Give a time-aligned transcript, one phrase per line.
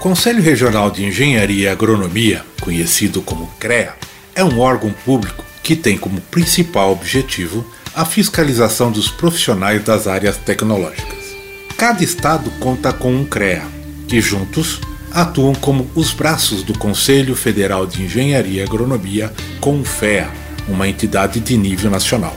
[0.00, 3.94] Conselho Regional de Engenharia e Agronomia, conhecido como CREA,
[4.34, 10.38] é um órgão público que tem como principal objetivo a fiscalização dos profissionais das áreas
[10.38, 11.18] tecnológicas.
[11.76, 13.62] Cada estado conta com um CREA,
[14.08, 14.80] que juntos
[15.12, 19.30] atuam como os braços do Conselho Federal de Engenharia e Agronomia,
[19.60, 20.30] CONFEA,
[20.66, 22.34] uma entidade de nível nacional.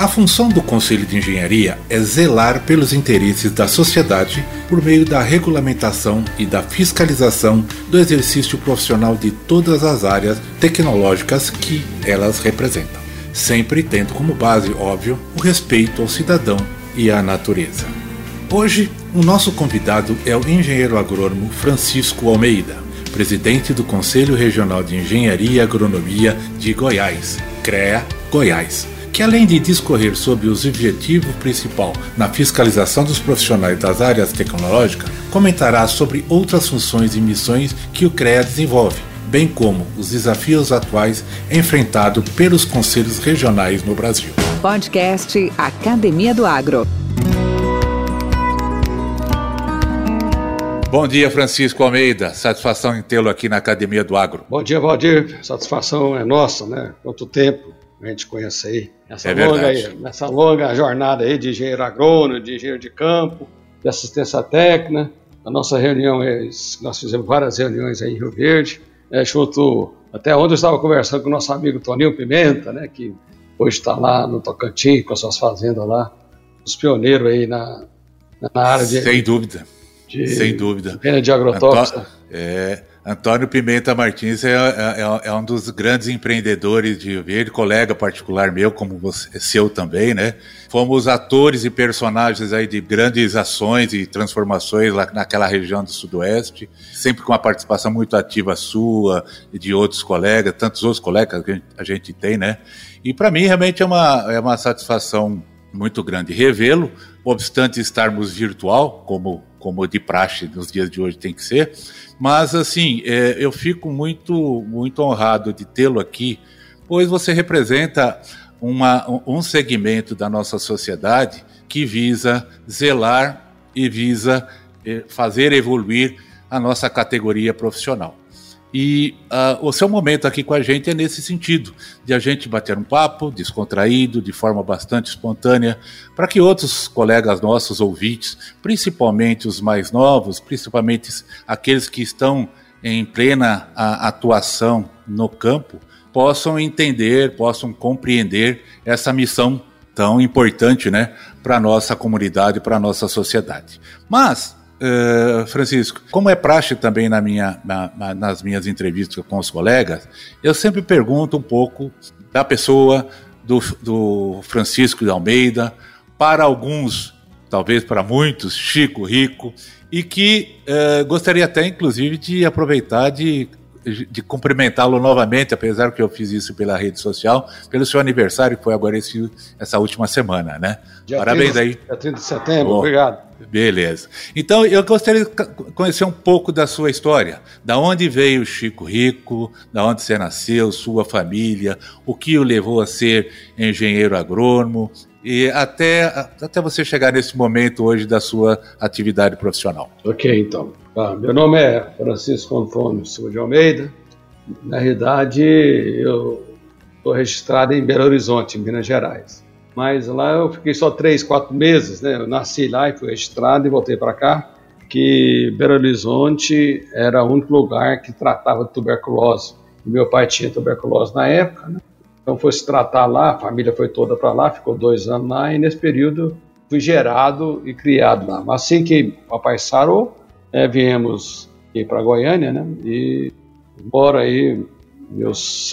[0.00, 5.20] A função do Conselho de Engenharia é zelar pelos interesses da sociedade por meio da
[5.20, 12.98] regulamentação e da fiscalização do exercício profissional de todas as áreas tecnológicas que elas representam,
[13.34, 16.56] sempre tendo como base, óbvio, o respeito ao cidadão
[16.96, 17.84] e à natureza.
[18.50, 22.78] Hoje, o nosso convidado é o engenheiro agrônomo Francisco Almeida,
[23.12, 29.58] presidente do Conselho Regional de Engenharia e Agronomia de Goiás, CREA Goiás que além de
[29.58, 36.68] discorrer sobre os objetivos principal na fiscalização dos profissionais das áreas tecnológicas, comentará sobre outras
[36.68, 43.18] funções e missões que o CREA desenvolve, bem como os desafios atuais enfrentados pelos conselhos
[43.18, 44.30] regionais no Brasil.
[44.60, 46.86] Podcast Academia do Agro.
[50.90, 52.34] Bom dia, Francisco Almeida.
[52.34, 54.44] Satisfação em tê-lo aqui na Academia do Agro.
[54.50, 55.38] Bom dia, Valdir.
[55.40, 56.92] Satisfação é nossa, né?
[57.00, 58.90] Quanto tempo a gente conhece aí.
[59.08, 63.48] Nessa, é longa, aí, nessa longa jornada aí de engenheiro agrônomo, de engenheiro de campo,
[63.82, 65.10] de assistência técnica.
[65.44, 66.48] A nossa reunião, é,
[66.82, 71.22] nós fizemos várias reuniões aí em Rio Verde, é, junto, até onde eu estava conversando
[71.22, 73.14] com o nosso amigo Toninho Pimenta, né, que
[73.58, 76.12] hoje está lá no Tocantins, com as suas fazendas lá,
[76.64, 77.84] os pioneiros aí na,
[78.54, 79.00] na área de...
[79.00, 79.66] Sem dúvida,
[80.06, 80.98] de, sem dúvida.
[81.22, 82.06] De agrotóxica.
[82.30, 87.94] É, Antônio Pimenta Martins é, é, é, um dos grandes empreendedores de Rio Verde, colega
[87.94, 90.34] particular meu, como você, seu também, né?
[90.68, 96.68] Fomos atores e personagens aí de grandes ações e transformações lá naquela região do Sudoeste,
[96.92, 101.62] sempre com uma participação muito ativa sua e de outros colegas, tantos outros colegas que
[101.78, 102.58] a gente tem, né?
[103.02, 106.90] E para mim realmente é uma, é uma satisfação muito grande revê-lo,
[107.24, 111.72] obstante estarmos virtual, como, como de praxe nos dias de hoje tem que ser,
[112.18, 116.38] mas, assim, é, eu fico muito, muito honrado de tê-lo aqui,
[116.86, 118.20] pois você representa
[118.60, 124.46] uma, um segmento da nossa sociedade que visa zelar e visa
[124.84, 126.16] é, fazer evoluir
[126.50, 128.19] a nossa categoria profissional.
[128.72, 132.48] E uh, o seu momento aqui com a gente é nesse sentido, de a gente
[132.48, 135.78] bater um papo descontraído, de forma bastante espontânea,
[136.14, 141.10] para que outros colegas nossos ouvintes, principalmente os mais novos, principalmente
[141.46, 142.48] aqueles que estão
[142.82, 145.78] em plena atuação no campo,
[146.12, 149.62] possam entender, possam compreender essa missão
[149.94, 153.80] tão importante né, para a nossa comunidade, para a nossa sociedade.
[154.08, 159.38] Mas Uh, Francisco, como é praxe também na minha, na, na, nas minhas entrevistas com
[159.38, 160.08] os colegas,
[160.42, 161.92] eu sempre pergunto um pouco
[162.32, 163.06] da pessoa
[163.44, 165.74] do, do Francisco de Almeida,
[166.16, 167.14] para alguns,
[167.50, 169.52] talvez para muitos, Chico Rico,
[169.92, 173.48] e que uh, gostaria até, inclusive, de aproveitar de
[173.82, 178.62] de cumprimentá-lo novamente, apesar que eu fiz isso pela rede social, pelo seu aniversário, que
[178.62, 180.78] foi agora esse, essa última semana, né?
[181.06, 181.80] Dia Parabéns 30, aí.
[181.86, 183.29] Dia 30 de setembro, obrigado.
[183.48, 184.08] Beleza.
[184.34, 185.30] Então, eu gostaria de
[185.74, 187.40] conhecer um pouco da sua história.
[187.64, 192.80] Da onde veio Chico Rico, da onde você nasceu, sua família, o que o levou
[192.80, 194.90] a ser engenheiro agrônomo,
[195.22, 196.04] e até,
[196.40, 199.90] até você chegar nesse momento hoje da sua atividade profissional.
[200.04, 200.72] Ok, então.
[200.96, 203.92] Ah, meu nome é Francisco Antônio Silva de Almeida.
[204.62, 206.42] Na realidade, eu
[206.96, 209.44] estou registrado em Belo Horizonte, em Minas Gerais.
[209.74, 212.16] Mas lá eu fiquei só três, quatro meses, né?
[212.16, 214.50] Eu nasci lá e fui registrado e voltei para cá.
[214.88, 219.54] Que Belo Horizonte era o único lugar que tratava de tuberculose.
[219.86, 221.80] Meu pai tinha tuberculose na época, né?
[222.22, 225.52] Então foi se tratar lá, a família foi toda para lá, ficou dois anos lá,
[225.54, 226.36] e nesse período
[226.68, 228.42] fui gerado e criado lá.
[228.44, 230.16] Mas assim que o papai sarou,
[230.52, 232.66] é, viemos aqui para Goiânia, né?
[232.84, 233.32] E
[233.82, 234.64] embora aí
[235.10, 235.72] meus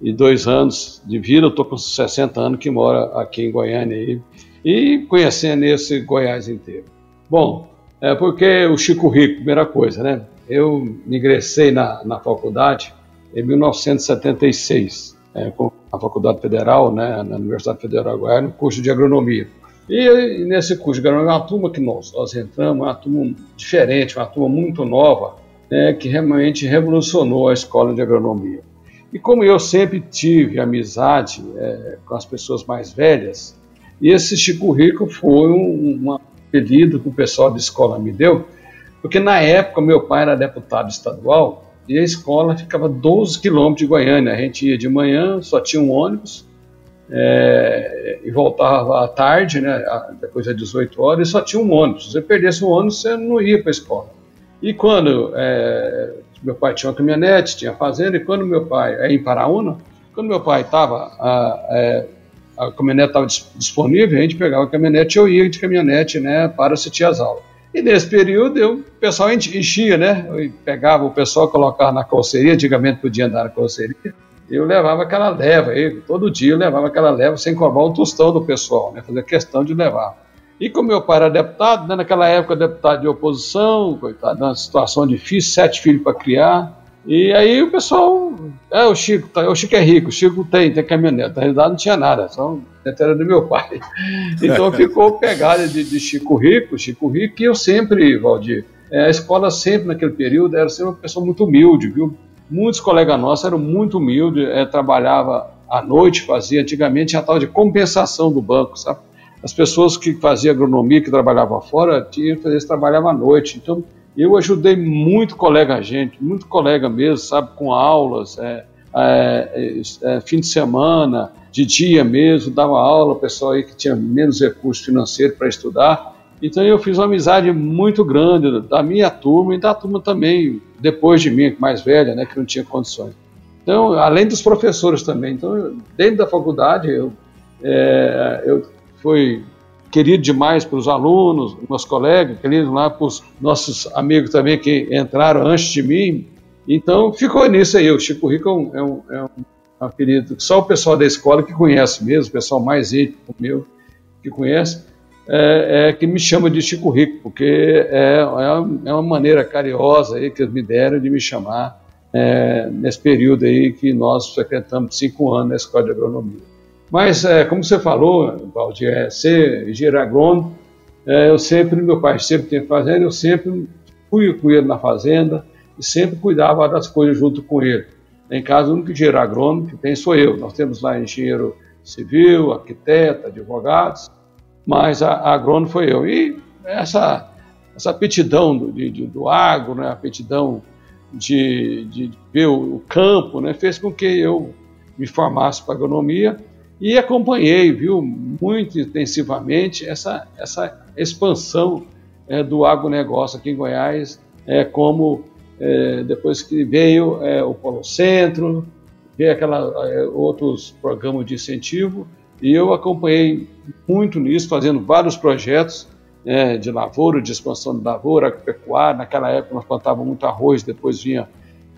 [0.00, 4.20] 62 anos de vida, eu estou com 60 anos que mora aqui em Goiânia aí,
[4.64, 6.84] e conhecendo esse Goiás inteiro.
[7.28, 7.68] Bom,
[8.00, 10.22] é porque o Chico Rico, primeira coisa, né?
[10.48, 12.94] Eu ingressei na, na faculdade
[13.34, 18.80] em 1976, é, com a Faculdade Federal, né, na Universidade Federal de Goiás, no curso
[18.80, 19.48] de agronomia.
[19.88, 24.16] E, e nesse curso de agronomia, uma turma que nós, nós entramos, uma turma diferente,
[24.16, 25.36] uma turma muito nova,
[25.70, 28.62] né, que realmente revolucionou a escola de agronomia.
[29.12, 33.58] E como eu sempre tive amizade é, com as pessoas mais velhas,
[34.00, 38.46] esse Chico Rico foi um, um apelido que o pessoal da escola me deu,
[39.00, 43.86] porque na época meu pai era deputado estadual e a escola ficava 12 quilômetros de
[43.86, 44.34] Goiânia.
[44.34, 46.46] A gente ia de manhã, só tinha um ônibus,
[47.10, 49.82] é, e voltava à tarde, né,
[50.20, 52.06] depois das 18 horas, e só tinha um ônibus.
[52.06, 54.10] Se você perdesse um ônibus, você não ia para a escola.
[54.60, 59.12] E quando é, meu pai tinha uma caminhonete, tinha fazenda, e quando meu pai, é
[59.12, 59.78] em Paraúna,
[60.14, 62.06] quando meu pai estava, a, é,
[62.56, 63.26] a caminhonete estava
[63.56, 67.20] disponível, a gente pegava a caminhonete e eu ia de caminhonete né, para assistir as
[67.20, 67.42] aulas.
[67.72, 70.26] E nesse período eu, o pessoal enchia, né?
[70.30, 73.94] Eu pegava o pessoal, colocava na calceria, antigamente podia andar na calceria,
[74.50, 78.32] eu levava aquela leva, eu, todo dia eu levava aquela leva sem cobrar um tostão
[78.32, 79.02] do pessoal, né?
[79.02, 80.16] Fazia questão de levar.
[80.60, 85.06] E como meu pai era deputado, né, naquela época deputado de oposição, coitado, numa situação
[85.06, 86.78] difícil, sete filhos para criar.
[87.06, 88.32] E aí o pessoal,
[88.70, 91.34] é o Chico, tá, o Chico é rico, o Chico tem, tem caminhonete.
[91.36, 93.80] Na realidade não tinha nada, só era do meu pai.
[94.42, 99.10] Então ficou pegada de, de, Chico Rico, Chico Rico, e eu sempre, Valdir, é, a
[99.10, 102.16] escola sempre naquele período era sempre uma pessoa muito humilde, viu?
[102.50, 107.46] Muitos colegas nossos eram muito humildes, é, trabalhava à noite, fazia, antigamente tinha tal de
[107.46, 109.00] compensação do banco, sabe?
[109.42, 113.58] As pessoas que faziam agronomia, que trabalhavam fora, tinham, eles trabalhavam à noite.
[113.62, 113.84] Então,
[114.16, 118.64] eu ajudei muito colega gente, muito colega mesmo, sabe, com aulas, é,
[118.94, 124.40] é, é, fim de semana, de dia mesmo, dava aula, pessoal aí que tinha menos
[124.40, 126.16] recurso financeiro para estudar.
[126.42, 131.22] Então eu fiz uma amizade muito grande da minha turma e da turma também, depois
[131.22, 133.14] de mim, mais velha, né, que não tinha condições.
[133.62, 135.34] Então, além dos professores também.
[135.34, 137.12] Então, dentro da faculdade, eu,
[137.62, 138.66] é, eu
[139.02, 139.42] foi
[139.90, 145.46] querido demais pelos alunos, meus colegas, querido lá para os nossos amigos também que entraram
[145.46, 146.26] antes de mim.
[146.66, 147.90] Então ficou nisso aí.
[147.90, 149.28] O Chico Rico é um, é um, é um
[149.80, 153.66] apelido que só o pessoal da escola que conhece mesmo, o pessoal mais íntimo meu
[154.22, 154.84] que conhece,
[155.28, 157.44] é, é, que me chama de Chico Rico, porque
[157.90, 162.98] é, é uma maneira carinhosa aí que eles me deram de me chamar é, nesse
[162.98, 166.57] período aí que nós frequentamos cinco anos na Escola de Agronomia.
[166.90, 170.56] Mas, é, como você falou, Valdir, é, ser engenheiro agrônomo,
[171.06, 173.68] é, eu sempre, meu pai sempre tem fazenda, eu sempre
[174.10, 175.44] fui com ele na fazenda
[175.78, 177.86] e sempre cuidava das coisas junto com ele.
[178.30, 180.36] Em casa, o único engenheiro agrônomo que tem sou eu.
[180.36, 184.10] Nós temos lá engenheiro civil, arquiteto, advogados,
[184.66, 186.06] mas a, a agrônomo foi eu.
[186.06, 187.30] E essa,
[187.74, 190.62] essa aptidão do, de, do agro, né, a aptidão
[191.12, 194.54] de, de ver o, campo, né, fez com que eu
[194.98, 196.36] me formasse para agronomia
[196.80, 201.84] e acompanhei, viu, muito intensivamente essa, essa expansão
[202.28, 205.24] é, do agronegócio aqui em Goiás, é, como
[205.58, 208.66] é, depois que veio é, o Polo Centro,
[209.16, 212.06] veio aquela, é, outros programas de incentivo,
[212.40, 213.48] e eu acompanhei
[213.86, 215.88] muito nisso, fazendo vários projetos
[216.24, 218.98] é, de lavoura, de expansão de lavoura, agropecuária.
[218.98, 221.28] Naquela época nós plantávamos muito arroz, depois vinha,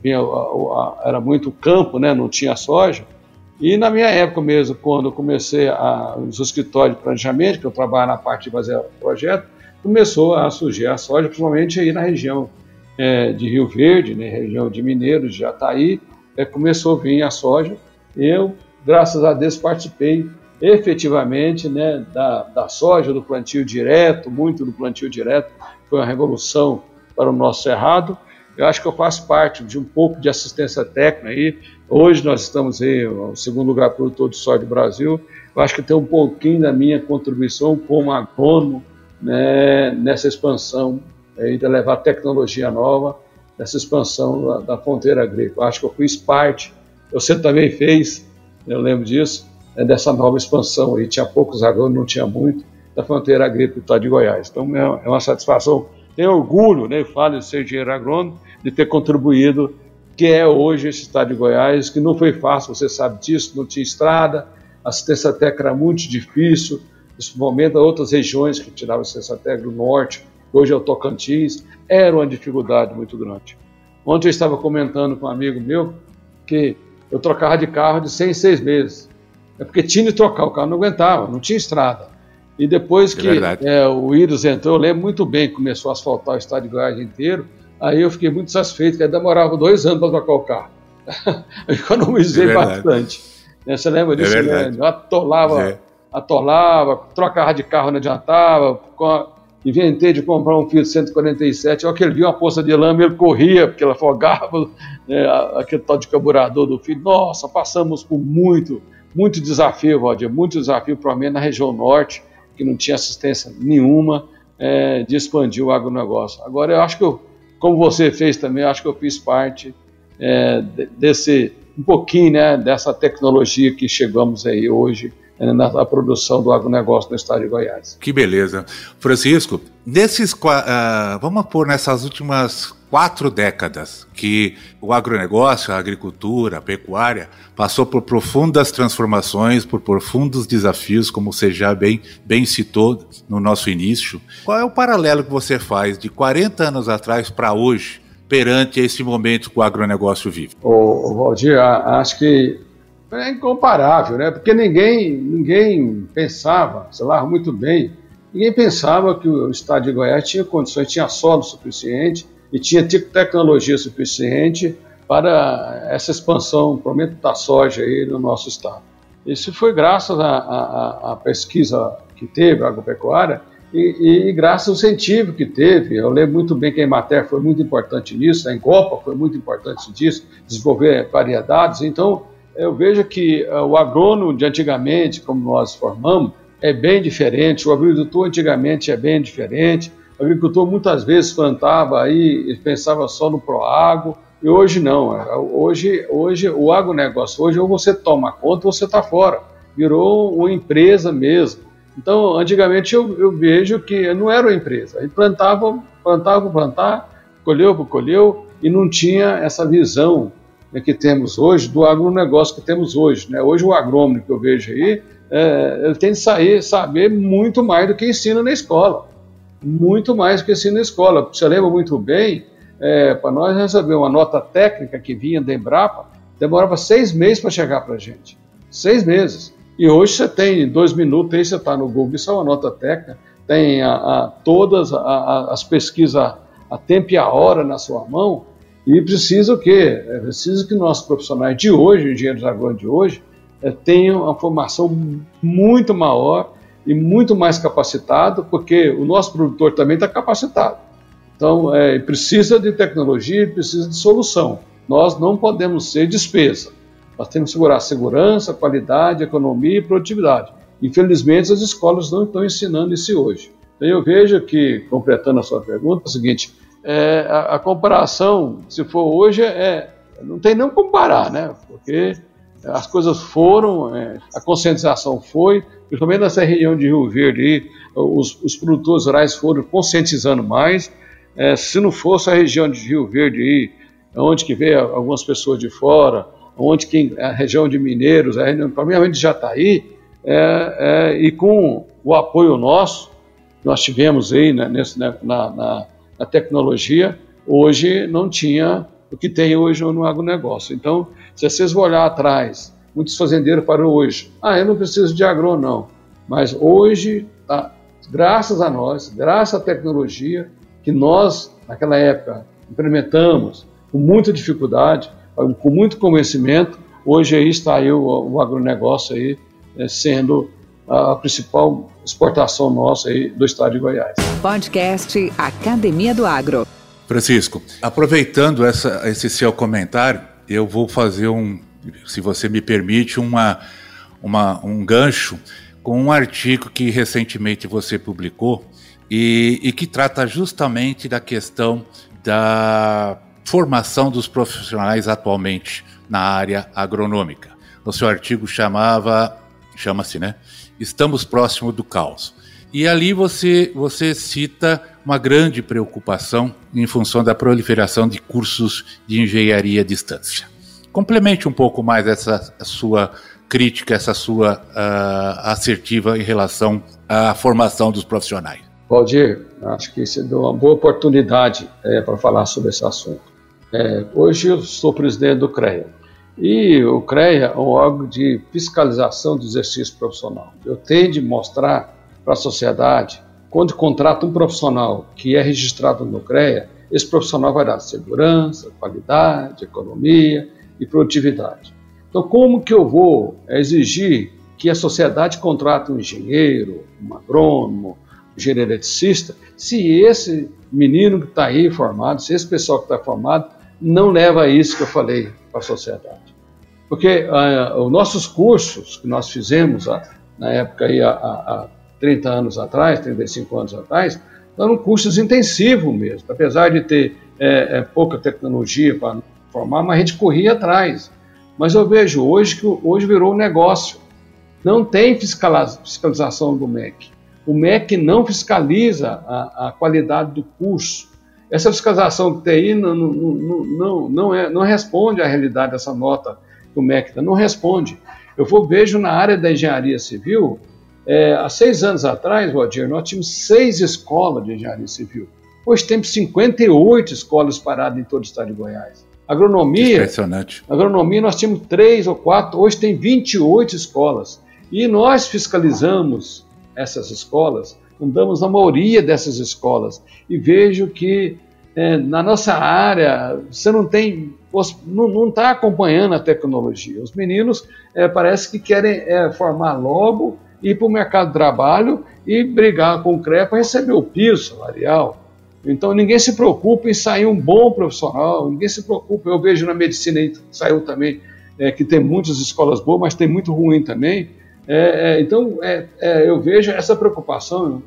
[0.02, 3.04] vinha a, a, era muito campo, né, não tinha soja.
[3.60, 8.10] E na minha época mesmo, quando comecei a, os escritórios de planejamento, que eu trabalho
[8.10, 9.46] na parte de fazer projeto,
[9.82, 12.48] começou a surgir a soja, principalmente aí na região
[12.96, 16.00] é, de Rio Verde, né, região de Mineiros, de Jataí,
[16.36, 17.76] é, começou a vir a soja.
[18.16, 20.26] Eu, graças a Deus, participei
[20.60, 25.52] efetivamente né, da, da soja, do plantio direto, muito do plantio direto,
[25.88, 26.82] foi uma revolução
[27.16, 28.16] para o nosso cerrado.
[28.60, 31.58] Eu acho que eu faço parte de um pouco de assistência técnica aí.
[31.88, 35.18] Hoje nós estamos o segundo lugar produtor de soja do Brasil.
[35.56, 38.84] Eu acho que tem um pouquinho da minha contribuição como agrônomo
[39.18, 41.00] né, nessa expansão
[41.38, 43.16] aí de levar tecnologia nova,
[43.58, 45.64] nessa expansão da, da fronteira agrícola.
[45.64, 46.70] Eu acho que eu fiz parte,
[47.10, 48.28] você também fez,
[48.68, 51.08] eu lembro disso, né, dessa nova expansão aí.
[51.08, 52.62] Tinha poucos agrônomos, não tinha muito,
[52.94, 54.50] da fronteira agrícola de Goiás.
[54.50, 55.86] Então é, é uma satisfação
[56.20, 59.74] tenho orgulho, né, falo de ser engenheiro agrônomo, de ter contribuído,
[60.14, 63.64] que é hoje esse estado de Goiás, que não foi fácil, você sabe disso, não
[63.64, 64.46] tinha estrada,
[64.84, 66.78] assistência técnica era muito difícil,
[67.16, 70.22] nesse momento outras regiões que tiravam assistência técnica do norte,
[70.52, 73.56] hoje é o Tocantins, era uma dificuldade muito grande.
[74.04, 75.94] Ontem eu estava comentando com um amigo meu
[76.46, 76.76] que
[77.10, 79.08] eu trocava de carro de seis em seis meses.
[79.58, 82.08] É porque tinha de trocar, o carro não aguentava, não tinha estrada.
[82.60, 86.34] E depois é que é, o Íris entrou, eu lembro muito bem, começou a asfaltar
[86.34, 87.46] o estado de Goiás inteiro,
[87.80, 90.70] aí eu fiquei muito satisfeito, que demorava dois anos para trocar o carro.
[91.66, 93.22] eu economizei é bastante.
[93.66, 94.36] Né, você lembra disso?
[94.36, 94.76] É né?
[94.76, 95.78] Eu atolava, é.
[96.12, 98.78] atolava, trocava de carro não adiantava,
[99.64, 103.68] inventei de comprar um Fiat 147, eu aquele dia uma poça de lama, ele corria,
[103.68, 104.68] porque ela afogava
[105.08, 105.26] né,
[105.56, 107.00] aquele tal de carburador do filho.
[107.00, 108.82] Nossa, passamos por muito,
[109.16, 112.22] muito desafio, Valdir, muito desafio para mim na região norte,
[112.60, 116.44] que não tinha assistência nenhuma é, de expandir o agronegócio.
[116.44, 117.18] Agora, eu acho que, eu,
[117.58, 119.74] como você fez também, eu acho que eu fiz parte
[120.18, 120.62] é,
[120.98, 127.16] desse, um pouquinho, né, dessa tecnologia que chegamos aí hoje na produção do agronegócio no
[127.16, 127.96] estado de Goiás.
[128.00, 128.66] Que beleza.
[128.98, 136.60] Francisco, nesses, uh, vamos pôr nessas últimas quatro décadas que o agronegócio, a agricultura, a
[136.60, 143.38] pecuária passou por profundas transformações, por profundos desafios, como você já bem, bem citou no
[143.38, 144.20] nosso início.
[144.44, 149.02] Qual é o paralelo que você faz de 40 anos atrás para hoje, perante esse
[149.02, 150.54] momento que o agronegócio vive?
[150.62, 152.60] Ô, Valdir, acho que
[153.12, 154.30] é incomparável, né?
[154.30, 157.92] Porque ninguém, ninguém pensava, sei lá, muito bem,
[158.32, 163.76] ninguém pensava que o estado de Goiás tinha condições, tinha solo suficiente e tinha tecnologia
[163.76, 164.76] suficiente
[165.08, 168.82] para essa expansão, provavelmente da soja aí no nosso estado.
[169.26, 175.46] Isso foi graças à, pesquisa que teve, a agropecuária, e, e, graças ao incentivo que
[175.46, 175.96] teve.
[175.96, 179.36] Eu lembro muito bem que a Emater foi muito importante nisso, a Encopa foi muito
[179.36, 181.82] importante disso, desenvolver variedades.
[181.82, 182.24] Então,
[182.60, 187.72] eu vejo que uh, o agrônomo de antigamente, como nós formamos, é bem diferente, o
[187.72, 193.40] agricultor antigamente é bem diferente, o agricultor muitas vezes plantava aí e pensava só no
[193.40, 198.72] proago, e hoje não, é, hoje, hoje o agronegócio, hoje ou você toma conta ou
[198.72, 199.40] você está fora,
[199.74, 201.62] virou uma empresa mesmo.
[201.96, 207.08] Então, antigamente eu, eu vejo que não era uma empresa, ele plantava, plantava, plantar,
[207.42, 210.30] colheu, colheu, e não tinha essa visão
[210.72, 213.30] né, que temos hoje, do agronegócio que temos hoje.
[213.30, 213.42] Né?
[213.42, 217.88] Hoje o agrônomo que eu vejo aí, é, ele tem que sair, saber muito mais
[217.88, 219.08] do que ensina na escola.
[219.62, 221.28] Muito mais do que ensina na escola.
[221.32, 222.46] Você lembra muito bem,
[222.80, 226.06] é, para nós receber uma nota técnica que vinha da Embrapa,
[226.38, 228.38] demorava seis meses para chegar para a gente.
[228.70, 229.54] Seis meses.
[229.78, 232.70] E hoje você tem dois minutos, aí você está no Google, isso é uma nota
[232.70, 236.34] técnica, tem a, a, todas a, as pesquisas
[236.70, 238.44] a tempo e a hora na sua mão,
[238.86, 240.02] e precisa o quê?
[240.06, 243.22] É preciso que nossos profissionais de hoje, engenheiros agrônomos de hoje,
[243.62, 244.88] é, tenham uma formação
[245.42, 246.54] muito maior
[246.86, 250.78] e muito mais capacitado, porque o nosso produtor também está capacitado.
[251.36, 254.60] Então, é, precisa de tecnologia, precisa de solução.
[254.88, 256.70] Nós não podemos ser despesa.
[257.18, 260.52] Nós temos que segurar segurança, qualidade, economia e produtividade.
[260.82, 263.52] Infelizmente, as escolas não estão ensinando isso hoje.
[263.76, 266.52] Então, eu vejo que, completando a sua pergunta, é o seguinte:
[266.84, 269.90] é, a, a, comparação, se for hoje, é,
[270.22, 271.54] não tem nem comparar, né?
[271.68, 272.16] Porque
[272.64, 278.56] as coisas foram, é, a conscientização foi, principalmente nessa região de Rio Verde, os, os
[278.56, 280.92] produtores rurais foram conscientizando mais.
[281.36, 283.70] É, se não fosse a região de Rio Verde, aí,
[284.16, 288.70] onde que veio algumas pessoas de fora, onde que a região de Mineiros, a região,
[288.70, 289.84] provavelmente de Jataí,
[290.24, 293.10] é, é, e com o apoio nosso,
[293.64, 295.86] nós tivemos aí né, nesse, né, na, na
[296.20, 300.74] a tecnologia, hoje não tinha o que tem hoje no agronegócio.
[300.74, 305.24] Então, se vocês vão olhar atrás, muitos fazendeiros param hoje, ah, eu não preciso de
[305.24, 305.88] agro, não.
[306.28, 307.74] Mas hoje, tá,
[308.10, 310.50] graças a nós, graças à tecnologia,
[310.82, 317.90] que nós, naquela época, implementamos com muita dificuldade, com muito conhecimento, hoje aí está aí
[317.90, 319.38] o, o agronegócio aí,
[319.76, 320.50] é, sendo
[320.90, 324.16] a principal exportação nossa aí do estado de Goiás.
[324.42, 326.66] Podcast Academia do Agro.
[327.06, 331.60] Francisco, aproveitando essa, esse seu comentário, eu vou fazer um,
[332.04, 333.60] se você me permite, uma,
[334.20, 335.38] uma, um gancho
[335.80, 338.64] com um artigo que recentemente você publicou
[339.08, 341.86] e, e que trata justamente da questão
[342.22, 347.50] da formação dos profissionais atualmente na área agronômica.
[347.84, 349.36] O seu artigo chamava,
[349.76, 350.34] chama-se, né?
[350.80, 352.34] Estamos próximo do caos.
[352.72, 359.20] E ali você, você cita uma grande preocupação em função da proliferação de cursos de
[359.20, 360.48] engenharia à distância.
[360.92, 363.12] Complemente um pouco mais essa sua
[363.48, 368.60] crítica, essa sua uh, assertiva em relação à formação dos profissionais.
[368.88, 373.22] Valdir, acho que você deu uma boa oportunidade é, para falar sobre esse assunto.
[373.72, 375.86] É, hoje eu sou presidente do CREA,
[376.38, 380.52] e o CREA é um órgão de fiscalização do exercício profissional.
[380.64, 381.94] Eu tenho de mostrar
[382.24, 387.64] para a sociedade, quando contrata um profissional que é registrado no CREA, esse profissional vai
[387.64, 390.48] dar segurança, qualidade, economia,
[390.80, 391.74] e produtividade.
[392.08, 397.98] Então, como que eu vou exigir que a sociedade contrate um engenheiro, um agrônomo,
[398.32, 402.98] um engenheiro eletricista, se esse menino que está aí formado, se esse pessoal que está
[402.98, 406.34] formado, não leva isso que eu falei para a sociedade.
[406.88, 410.00] Porque uh, os nossos cursos que nós fizemos uh,
[410.38, 411.68] na época aí, há, há
[412.00, 414.20] 30 anos atrás, 35 anos atrás,
[414.58, 416.24] eram cursos intensivos mesmo.
[416.30, 419.18] Apesar de ter é, é, pouca tecnologia para
[419.50, 421.10] formar, mas a gente corria atrás.
[421.58, 423.98] Mas eu vejo hoje que hoje virou um negócio.
[424.64, 427.10] Não tem fiscalização do MEC.
[427.46, 431.09] O MEC não fiscaliza a, a qualidade do curso.
[431.50, 435.72] Essa fiscalização que tem aí não, não, não, não, não, é, não responde à realidade
[435.72, 436.38] dessa nota
[436.72, 437.98] que o MEC dá, não responde.
[438.36, 440.60] Eu vou, vejo na área da engenharia civil,
[441.06, 445.28] é, há seis anos atrás, Valdir, nós tínhamos seis escolas de engenharia civil.
[445.66, 449.04] Hoje temos 58 escolas paradas em todo o estado de Goiás.
[449.26, 449.94] Agronomia.
[449.94, 450.64] Impressionante.
[450.68, 454.40] Agronomia, nós tínhamos três ou quatro, hoje tem 28 escolas.
[454.70, 461.36] E nós fiscalizamos essas escolas, andamos na maioria dessas escolas e vejo que
[461.74, 464.34] é, na nossa área você não tem,
[464.86, 467.02] não está acompanhando a tecnologia.
[467.02, 472.04] Os meninos é, parece que querem é, formar logo, ir para o mercado de trabalho
[472.26, 475.16] e brigar com o CREA para receber o piso salarial.
[475.64, 479.30] Então ninguém se preocupa em sair um bom profissional, ninguém se preocupa.
[479.30, 481.20] Eu vejo na medicina saiu também
[481.58, 484.30] é, que tem muitas escolas boas, mas tem muito ruim também.
[484.72, 487.82] É, é, então é, é, eu vejo essa preocupação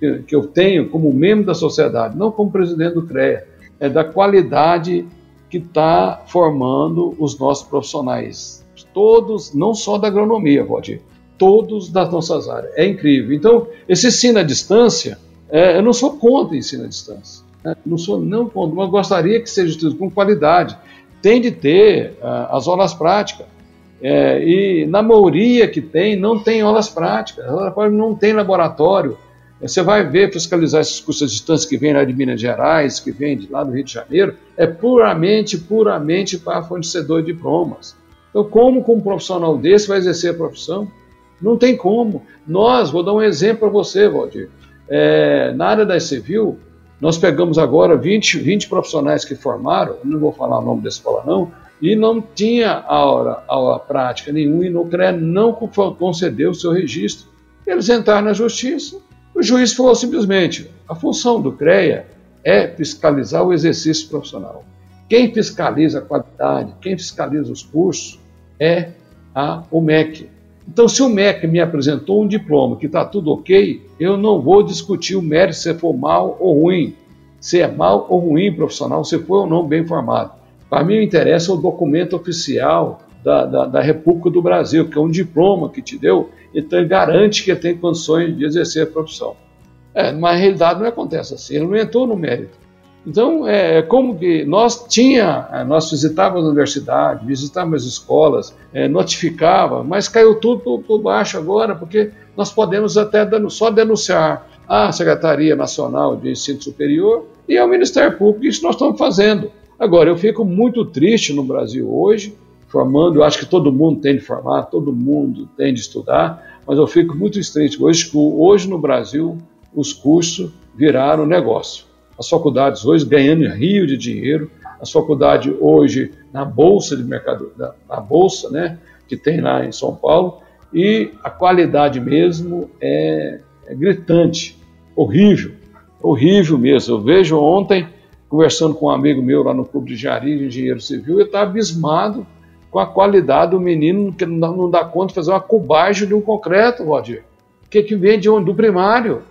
[0.00, 3.46] que, que, eu tenho como membro da sociedade, não como presidente do CREA,
[3.78, 5.06] é da qualidade
[5.48, 8.66] que está formando os nossos profissionais.
[8.92, 11.00] Todos, não só da agronomia, Valdir,
[11.38, 12.72] todos das nossas áreas.
[12.74, 13.36] É incrível.
[13.36, 17.44] Então, esse ensino à distância é, eu não sou contra ensino à distância.
[17.64, 17.76] Né?
[17.86, 20.76] Não sou não contra, mas gostaria que seja com qualidade.
[21.22, 23.46] Tem de ter uh, as aulas práticas.
[24.00, 27.44] É, e na maioria que tem, não tem aulas práticas.
[27.92, 29.18] Não tem laboratório.
[29.60, 33.10] Você vai ver, fiscalizar esses cursos à distância que vêm lá de Minas Gerais, que
[33.10, 37.96] vêm de lá do Rio de Janeiro, é puramente, puramente para fornecedor de diplomas.
[38.30, 40.86] Então, como com um profissional desse vai exercer a profissão?
[41.42, 42.22] Não tem como.
[42.46, 44.48] Nós, vou dar um exemplo para você, Valdir.
[44.88, 46.58] É, na área da civil,
[47.00, 51.22] nós pegamos agora 20, 20 profissionais que formaram, não vou falar o nome da escola
[51.26, 56.72] não, e não tinha aula, aula prática nenhuma e no CREA não concedeu o seu
[56.72, 57.28] registro.
[57.66, 58.98] Eles entraram na justiça,
[59.34, 62.06] o juiz falou simplesmente, a função do CREA
[62.42, 64.64] é fiscalizar o exercício profissional.
[65.08, 68.18] Quem fiscaliza a qualidade, quem fiscaliza os cursos
[68.58, 68.90] é
[69.34, 70.28] a OMEC,
[70.70, 74.62] então, se o MEC me apresentou um diploma que está tudo ok, eu não vou
[74.62, 76.94] discutir o mérito se for mal ou ruim,
[77.40, 80.32] se é mal ou ruim profissional, se foi ou não bem formado.
[80.68, 85.10] Para mim, interessa o documento oficial da, da, da, República do Brasil, que é um
[85.10, 89.36] diploma que te deu, então ele garante que tem condições de exercer a profissão.
[89.94, 92.56] É, mas na realidade não acontece assim, ele não entrou no mérito.
[93.06, 98.54] Então, é, é como que nós tinha, é, nós visitávamos a universidade, visitávamos as escolas,
[98.72, 104.46] é, notificava, mas caiu tudo por, por, baixo agora, porque nós podemos até só denunciar
[104.68, 109.50] a Secretaria Nacional de Ensino Superior e ao Ministério Público, isso nós estamos fazendo.
[109.78, 112.34] Agora, eu fico muito triste no Brasil hoje,
[112.66, 116.78] formando, eu acho que todo mundo tem de formar, todo mundo tem de estudar, mas
[116.78, 119.38] eu fico muito triste hoje que hoje no Brasil
[119.74, 121.88] os cursos viraram negócio
[122.18, 127.52] as faculdades hoje ganhando rio de dinheiro, as faculdades hoje na bolsa de mercado,
[127.88, 130.40] na bolsa, né, que tem lá em São Paulo,
[130.74, 134.58] e a qualidade mesmo é, é gritante,
[134.94, 135.52] horrível,
[136.02, 136.96] horrível mesmo.
[136.96, 137.86] Eu vejo ontem
[138.28, 141.50] conversando com um amigo meu lá no clube de engenharia, de engenheiro civil, eu estava
[141.50, 142.26] abismado
[142.70, 146.20] com a qualidade do menino que não dá conta de fazer uma cubagem de um
[146.20, 147.24] concreto, Rodir.
[147.70, 148.46] Que que vem de onde?
[148.46, 149.22] Do primário.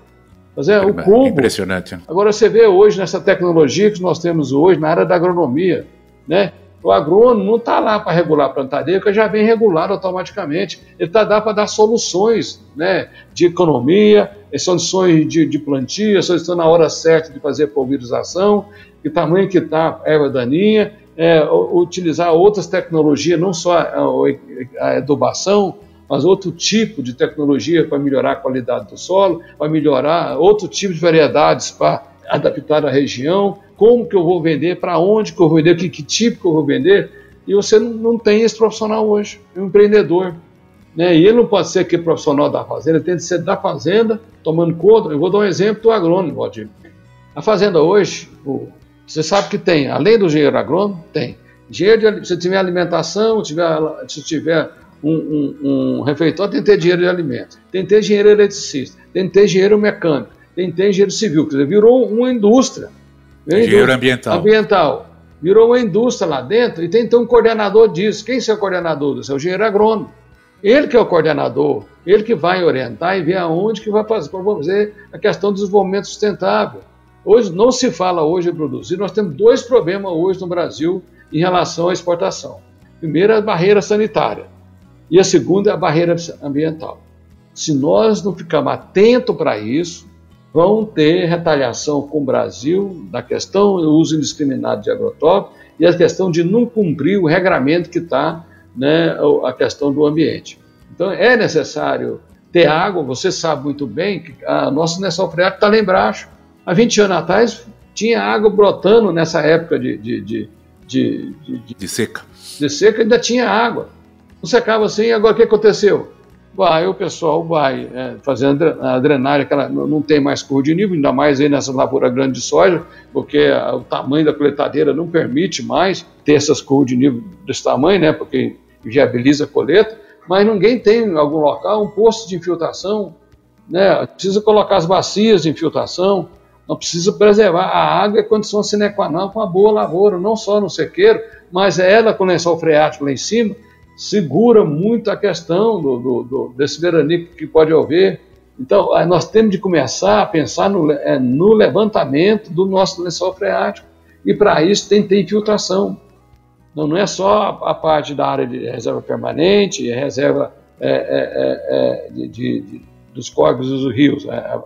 [0.56, 1.28] Mas é, o cubo.
[1.28, 1.98] Impressionante.
[2.08, 5.86] Agora você vê hoje nessa tecnologia que nós temos hoje na área da agronomia,
[6.28, 6.52] né?
[6.82, 10.80] O agrônomo não está lá para regular a plantadeira, que já vem regulado automaticamente.
[10.98, 16.66] Ele está lá para dar soluções né, de economia, soluções de, de plantio, soluções na
[16.66, 18.66] hora certa de fazer pulverização,
[19.02, 23.96] que tamanho que está a erva daninha, é, utilizar outras tecnologias, não só a,
[24.80, 25.76] a adubação,
[26.10, 30.94] mas outro tipo de tecnologia para melhorar a qualidade do solo, para melhorar outro tipo
[30.94, 35.48] de variedades para adaptar a região, como que eu vou vender, para onde que eu
[35.48, 37.12] vou vender, que, que tipo que eu vou vender,
[37.48, 40.36] e você não, não tem esse profissional hoje, é um empreendedor.
[40.98, 41.16] Né?
[41.16, 44.20] E ele não pode ser aquele profissional da fazenda, ele tem que ser da fazenda,
[44.44, 45.10] tomando conta.
[45.10, 46.68] Eu vou dar um exemplo do agrônomo, Valdir.
[47.36, 48.28] A fazenda hoje,
[49.06, 51.38] você sabe que tem, além do engenheiro agrônomo, tem
[51.70, 53.68] Dinheiro de, se tiver alimentação, tiver,
[54.08, 54.70] se tiver
[55.04, 55.58] um, um,
[56.00, 59.34] um refeitório, tem que ter dinheiro de alimento, tem que ter dinheiro eletricista, tem que
[59.34, 61.44] ter dinheiro mecânico, tem que ter engenheiro civil.
[61.46, 62.90] Quer dizer, virou uma indústria.
[63.46, 64.40] Engenheiro ambiental.
[64.40, 65.10] Ambiental.
[65.42, 68.26] Virou uma indústria lá dentro e tem que ter um coordenador disso.
[68.26, 69.32] Quem é o coordenador disso?
[69.32, 70.12] É o engenheiro agrônomo.
[70.64, 74.94] Ele que é o coordenador, ele que vai orientar e ver aonde que vai fazer,
[75.14, 76.82] a questão do desenvolvimento sustentável.
[77.24, 81.40] Hoje não se fala hoje em produzir, nós temos dois problemas hoje no Brasil em
[81.40, 82.60] relação à exportação.
[83.00, 84.46] Primeiro, a barreira sanitária
[85.12, 87.02] e a segunda, a barreira ambiental.
[87.54, 90.08] Se nós não ficarmos atentos para isso,
[90.54, 95.96] vão ter retaliação com o Brasil na questão do uso indiscriminado de agrotóxicos e a
[95.96, 98.46] questão de não cumprir o regramento que está,
[98.78, 100.60] né, a questão do ambiente.
[100.94, 105.70] Então é necessário ter água, você sabe muito bem que a nossa lençol freático está
[105.70, 106.30] lá embaixo.
[106.66, 110.50] Há 20 anos atrás tinha água brotando nessa época de, de, de,
[110.86, 112.22] de, de, de seca.
[112.60, 113.90] De seca ainda tinha água.
[114.42, 116.12] Não secava assim, agora o que aconteceu?
[116.58, 120.96] vai, o pessoal vai é, fazendo a drenagem, aquela, não tem mais cor de nível,
[120.96, 122.82] ainda mais aí nessa lavoura grande de soja,
[123.14, 127.64] porque a, o tamanho da coletadeira não permite mais ter essas cor de nível desse
[127.64, 128.56] tamanho, né, porque
[128.88, 133.16] viabiliza a coleta, mas ninguém tem em algum local um posto de infiltração,
[133.70, 136.30] né, precisa colocar as bacias de infiltração,
[136.68, 140.36] não precisa preservar a água é condição sine qua non com a boa lavoura, não
[140.36, 141.22] só no sequeiro,
[141.52, 143.56] mas ela com o lençol freático lá em cima,
[143.96, 148.22] segura muito a questão do, do, do, desse veranico que pode haver.
[148.60, 153.88] Então, nós temos de começar a pensar no, é, no levantamento do nosso lençol freático.
[154.26, 155.98] E para isso tem que ter infiltração.
[156.78, 162.08] Não, não é só a, parte da área de reserva permanente, reserva é, é, é,
[162.08, 162.86] é de, de, de,
[163.16, 164.28] dos córregos e dos rios.
[164.28, 164.60] É,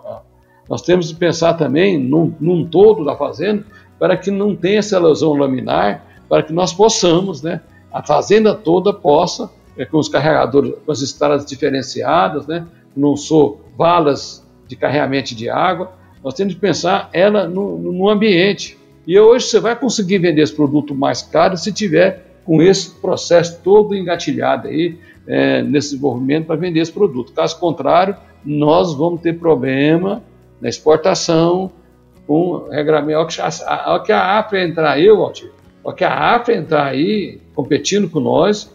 [0.70, 3.64] nós temos de pensar também num, num todo da fazenda
[3.98, 7.62] para que não tenha essa erosão laminar, para que nós possamos, né,
[7.94, 12.68] a fazenda toda possa, é, com os carregadores, com as estradas diferenciadas, né?
[12.94, 18.78] não sou valas de carregamento de água, nós temos que pensar ela no, no ambiente.
[19.06, 23.60] E hoje você vai conseguir vender esse produto mais caro se tiver com esse processo
[23.64, 27.32] todo engatilhado aí, é, nesse desenvolvimento para vender esse produto.
[27.34, 30.24] Caso contrário, nós vamos ter problema
[30.60, 31.72] na exportação,
[32.28, 33.20] com regramento.
[33.66, 35.52] Ao que a AFA entrar aí, Walter,
[35.84, 38.74] porque a AFA entrar aí, competindo com nós,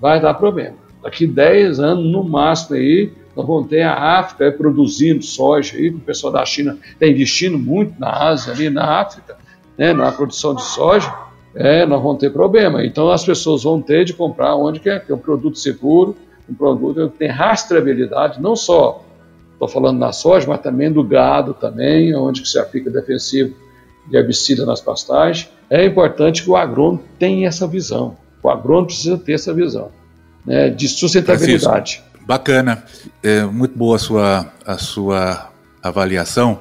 [0.00, 0.76] vai dar problema.
[1.02, 5.98] Daqui 10 anos, no máximo, aí, nós vamos ter a África produzindo soja, aí, o
[5.98, 9.36] pessoal da China está investindo muito na Ásia, ali na África,
[9.76, 11.12] né, na produção de soja,
[11.54, 12.84] é, nós vamos ter problema.
[12.84, 16.16] Então as pessoas vão ter de comprar onde quer, que é um produto seguro,
[16.48, 19.04] um produto que tem rastreabilidade, não só
[19.52, 23.54] estou falando na soja, mas também do gado também, onde que se aplica defensivo
[24.06, 28.16] de herbicida nas pastagens, é importante que o agrônomo tenha essa visão.
[28.42, 29.90] O agrônomo precisa ter essa visão
[30.44, 32.02] né, de sustentabilidade.
[32.02, 32.84] Francisco, bacana,
[33.22, 35.50] é muito boa a sua, a sua
[35.82, 36.60] avaliação.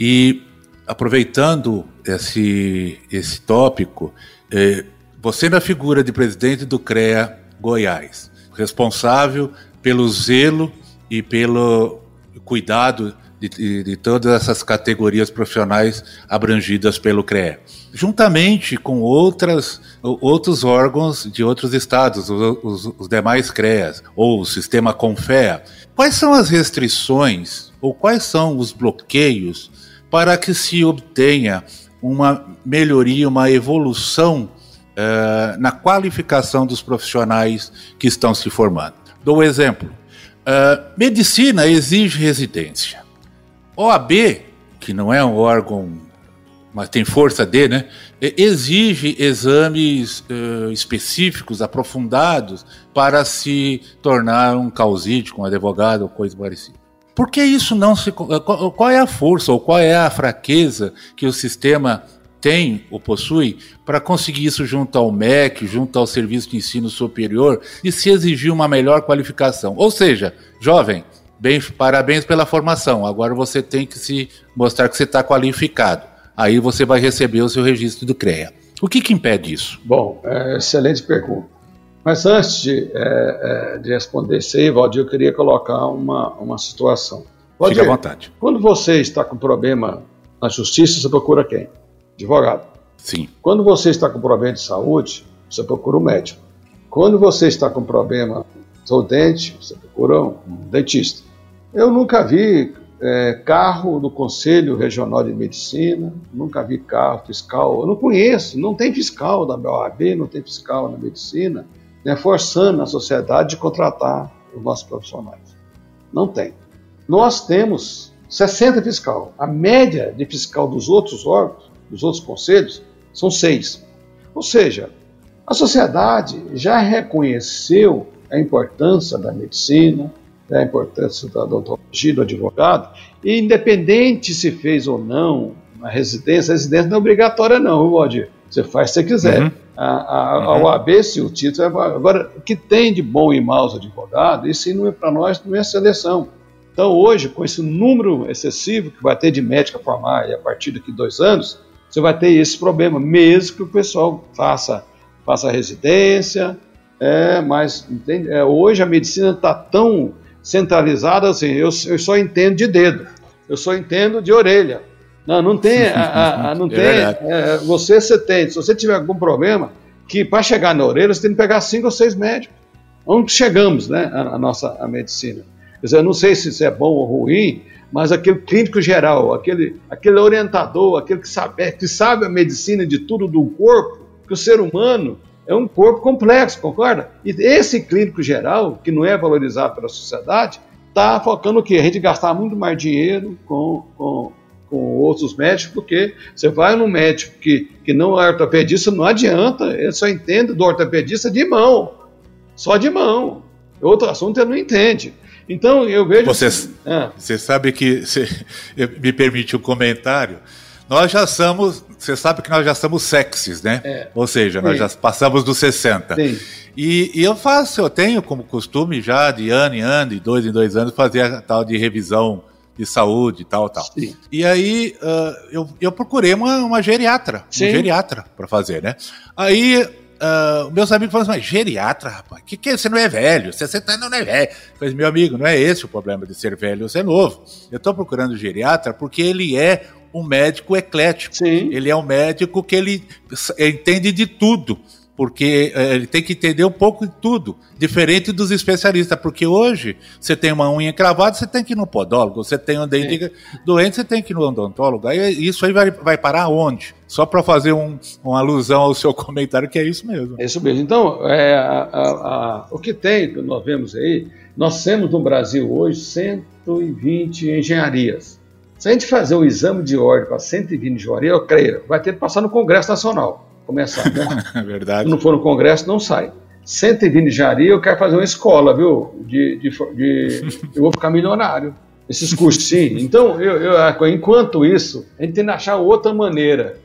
[0.00, 0.42] E
[0.88, 4.12] aproveitando esse, esse tópico,
[4.50, 4.86] é,
[5.20, 10.72] você na figura de presidente do CREA Goiás, responsável pelo zelo
[11.10, 12.00] e pelo
[12.44, 17.60] cuidado de, de, de, todas essas categorias profissionais abrangidas pelo CREA,
[17.92, 24.46] juntamente com outras, outros órgãos de outros estados, os, os, os demais CREAs, ou o
[24.46, 25.62] sistema CONFEA.
[25.94, 29.70] Quais são as restrições ou quais são os bloqueios
[30.10, 31.64] para que se obtenha
[32.02, 34.50] uma melhoria, uma evolução
[34.92, 38.94] uh, na qualificação dos profissionais que estão se formando?
[39.24, 39.90] Dou um exemplo.
[40.40, 43.02] Uh, medicina exige residência.
[43.76, 44.12] OAB,
[44.80, 46.00] que não é um órgão,
[46.72, 47.88] mas tem força de, né?
[48.20, 56.87] Exige exames uh, específicos, aprofundados, para se tornar um causídico, um advogado ou coisa parecida.
[57.18, 58.12] Por que isso não se.
[58.12, 62.04] Qual é a força ou qual é a fraqueza que o sistema
[62.40, 67.60] tem ou possui para conseguir isso junto ao MEC, junto ao Serviço de Ensino Superior,
[67.82, 69.74] e se exigir uma melhor qualificação?
[69.76, 71.04] Ou seja, jovem,
[71.40, 73.04] Bem, parabéns pela formação.
[73.04, 76.06] Agora você tem que se mostrar que você está qualificado.
[76.36, 78.52] Aí você vai receber o seu registro do CREA.
[78.80, 79.80] O que, que impede isso?
[79.84, 81.57] Bom, é, excelente pergunta.
[82.08, 86.56] Mas antes de, é, é, de responder isso aí, Valdir, eu queria colocar uma, uma
[86.56, 87.26] situação.
[87.58, 88.32] Valdir, Fique à vontade.
[88.40, 90.02] Quando você está com problema
[90.40, 91.68] na justiça, você procura quem?
[92.14, 92.66] Advogado.
[92.96, 93.28] Sim.
[93.42, 96.40] Quando você está com problema de saúde, você procura um médico.
[96.88, 98.46] Quando você está com problema
[98.88, 101.22] do dente, você procura um dentista.
[101.74, 107.86] Eu nunca vi é, carro do Conselho Regional de Medicina, nunca vi carro fiscal, eu
[107.86, 111.66] não conheço, não tem fiscal da OAB, não tem fiscal na medicina,
[112.04, 115.56] né, forçando a sociedade de contratar os nossos profissionais.
[116.12, 116.54] Não tem.
[117.08, 119.32] Nós temos 60 fiscal.
[119.38, 122.82] A média de fiscal dos outros órgãos, dos outros conselhos,
[123.12, 123.84] são seis.
[124.34, 124.90] Ou seja,
[125.46, 130.12] a sociedade já reconheceu a importância da medicina,
[130.48, 136.52] né, a importância da odontologia, do advogado, e independente se fez ou não uma residência,
[136.52, 138.28] a residência não é obrigatória não, Valdir.
[138.50, 139.42] Você faz se quiser.
[139.42, 139.50] Uhum.
[139.80, 140.50] A, a, uhum.
[140.50, 141.66] a OAB, se o título é...
[141.94, 145.54] Agora, o que tem de bom e maus advogado, isso não é para nós, não
[145.54, 146.30] é seleção.
[146.72, 150.72] Então, hoje, com esse número excessivo que vai ter de médica formar e a partir
[150.72, 154.84] daqui dois anos, você vai ter esse problema, mesmo que o pessoal faça,
[155.24, 156.58] faça residência,
[156.98, 158.30] é, mas entende?
[158.30, 163.06] É, hoje a medicina está tão centralizada assim, eu, eu só entendo de dedo,
[163.48, 164.82] eu só entendo de orelha.
[165.28, 167.30] Não, não tem, a, a, a não é tem.
[167.30, 169.72] É, você, você tem, se você tiver algum problema,
[170.08, 172.56] que para chegar na orelha você tem que pegar cinco ou seis médicos.
[173.06, 175.42] Onde chegamos, né, a, a nossa a medicina?
[175.80, 177.62] Quer dizer, eu não sei se isso é bom ou ruim,
[177.92, 183.00] mas aquele clínico geral, aquele, aquele orientador, aquele que sabe, que sabe a medicina de
[183.00, 187.10] tudo do corpo, que o ser humano é um corpo complexo, concorda?
[187.22, 191.76] E esse clínico geral, que não é valorizado pela sociedade, está focando o quê?
[191.76, 194.32] A gente gastar muito mais dinheiro com, com,
[194.68, 199.64] com outros médicos, porque você vai num médico que, que não é ortopedista, não adianta,
[199.64, 201.94] ele só entende do ortopedista de mão,
[202.54, 203.44] só de mão.
[203.80, 205.14] Outro assunto ele não entende.
[205.48, 206.26] Então eu vejo.
[206.26, 207.10] Você, ah.
[207.16, 208.04] você sabe que.
[208.04, 208.28] Você,
[209.00, 210.38] me permite um comentário.
[210.88, 213.80] Nós já somos, você sabe que nós já somos sexys, né?
[213.84, 214.08] É.
[214.14, 214.66] Ou seja, Sim.
[214.66, 216.14] nós já passamos dos 60.
[216.14, 216.38] Sim.
[216.74, 220.46] E, e, eu faço, eu tenho como costume já de ano em ano, de dois
[220.46, 222.42] em dois anos, fazer a tal de revisão
[222.78, 223.84] de saúde e tal, tal.
[223.84, 224.14] Sim.
[224.30, 227.68] E aí uh, eu, eu procurei uma, uma geriatra, Sim.
[227.68, 228.94] um geriatra para fazer, né?
[229.36, 232.76] Aí uh, meus amigos falam assim, mas geriatra, rapaz, que que é?
[232.76, 234.50] Você não é velho, 60 anos não é velho.
[234.80, 237.42] Mas, meu amigo, não é esse o problema de ser velho ou ser novo.
[237.70, 241.34] Eu estou procurando geriatra porque ele é um médico eclético.
[241.34, 241.70] Sim.
[241.72, 243.04] Ele é um médico que ele
[243.58, 244.78] entende de tudo
[245.18, 249.96] porque é, ele tem que entender um pouco de tudo, diferente dos especialistas, porque hoje
[250.20, 253.24] você tem uma unha cravada, você tem que ir no podólogo, você tem um dente
[253.24, 253.30] é.
[253.66, 256.94] doente, você tem que ir no odontólogo, aí isso aí vai, vai parar onde?
[257.08, 260.36] Só para fazer um, uma alusão ao seu comentário, que é isso mesmo.
[260.38, 260.80] É isso mesmo.
[260.80, 265.20] Então, é, a, a, a, o que tem, que nós vemos aí, nós temos no
[265.20, 268.40] Brasil hoje 120 engenharias.
[268.78, 272.12] Se a gente fazer o exame de ordem para 120 engenharias, eu creio, vai ter
[272.12, 274.64] que passar no Congresso Nacional começar, né?
[274.64, 275.04] Verdade.
[275.04, 276.32] Se não for no Congresso, não sai.
[276.64, 279.14] 120 de engenharia, eu quero fazer uma escola, viu?
[279.26, 281.74] De, de, de eu vou ficar milionário.
[282.08, 282.96] Esses custos, sim.
[282.98, 286.78] Então, eu, eu, enquanto isso, a gente tem que achar outra maneira.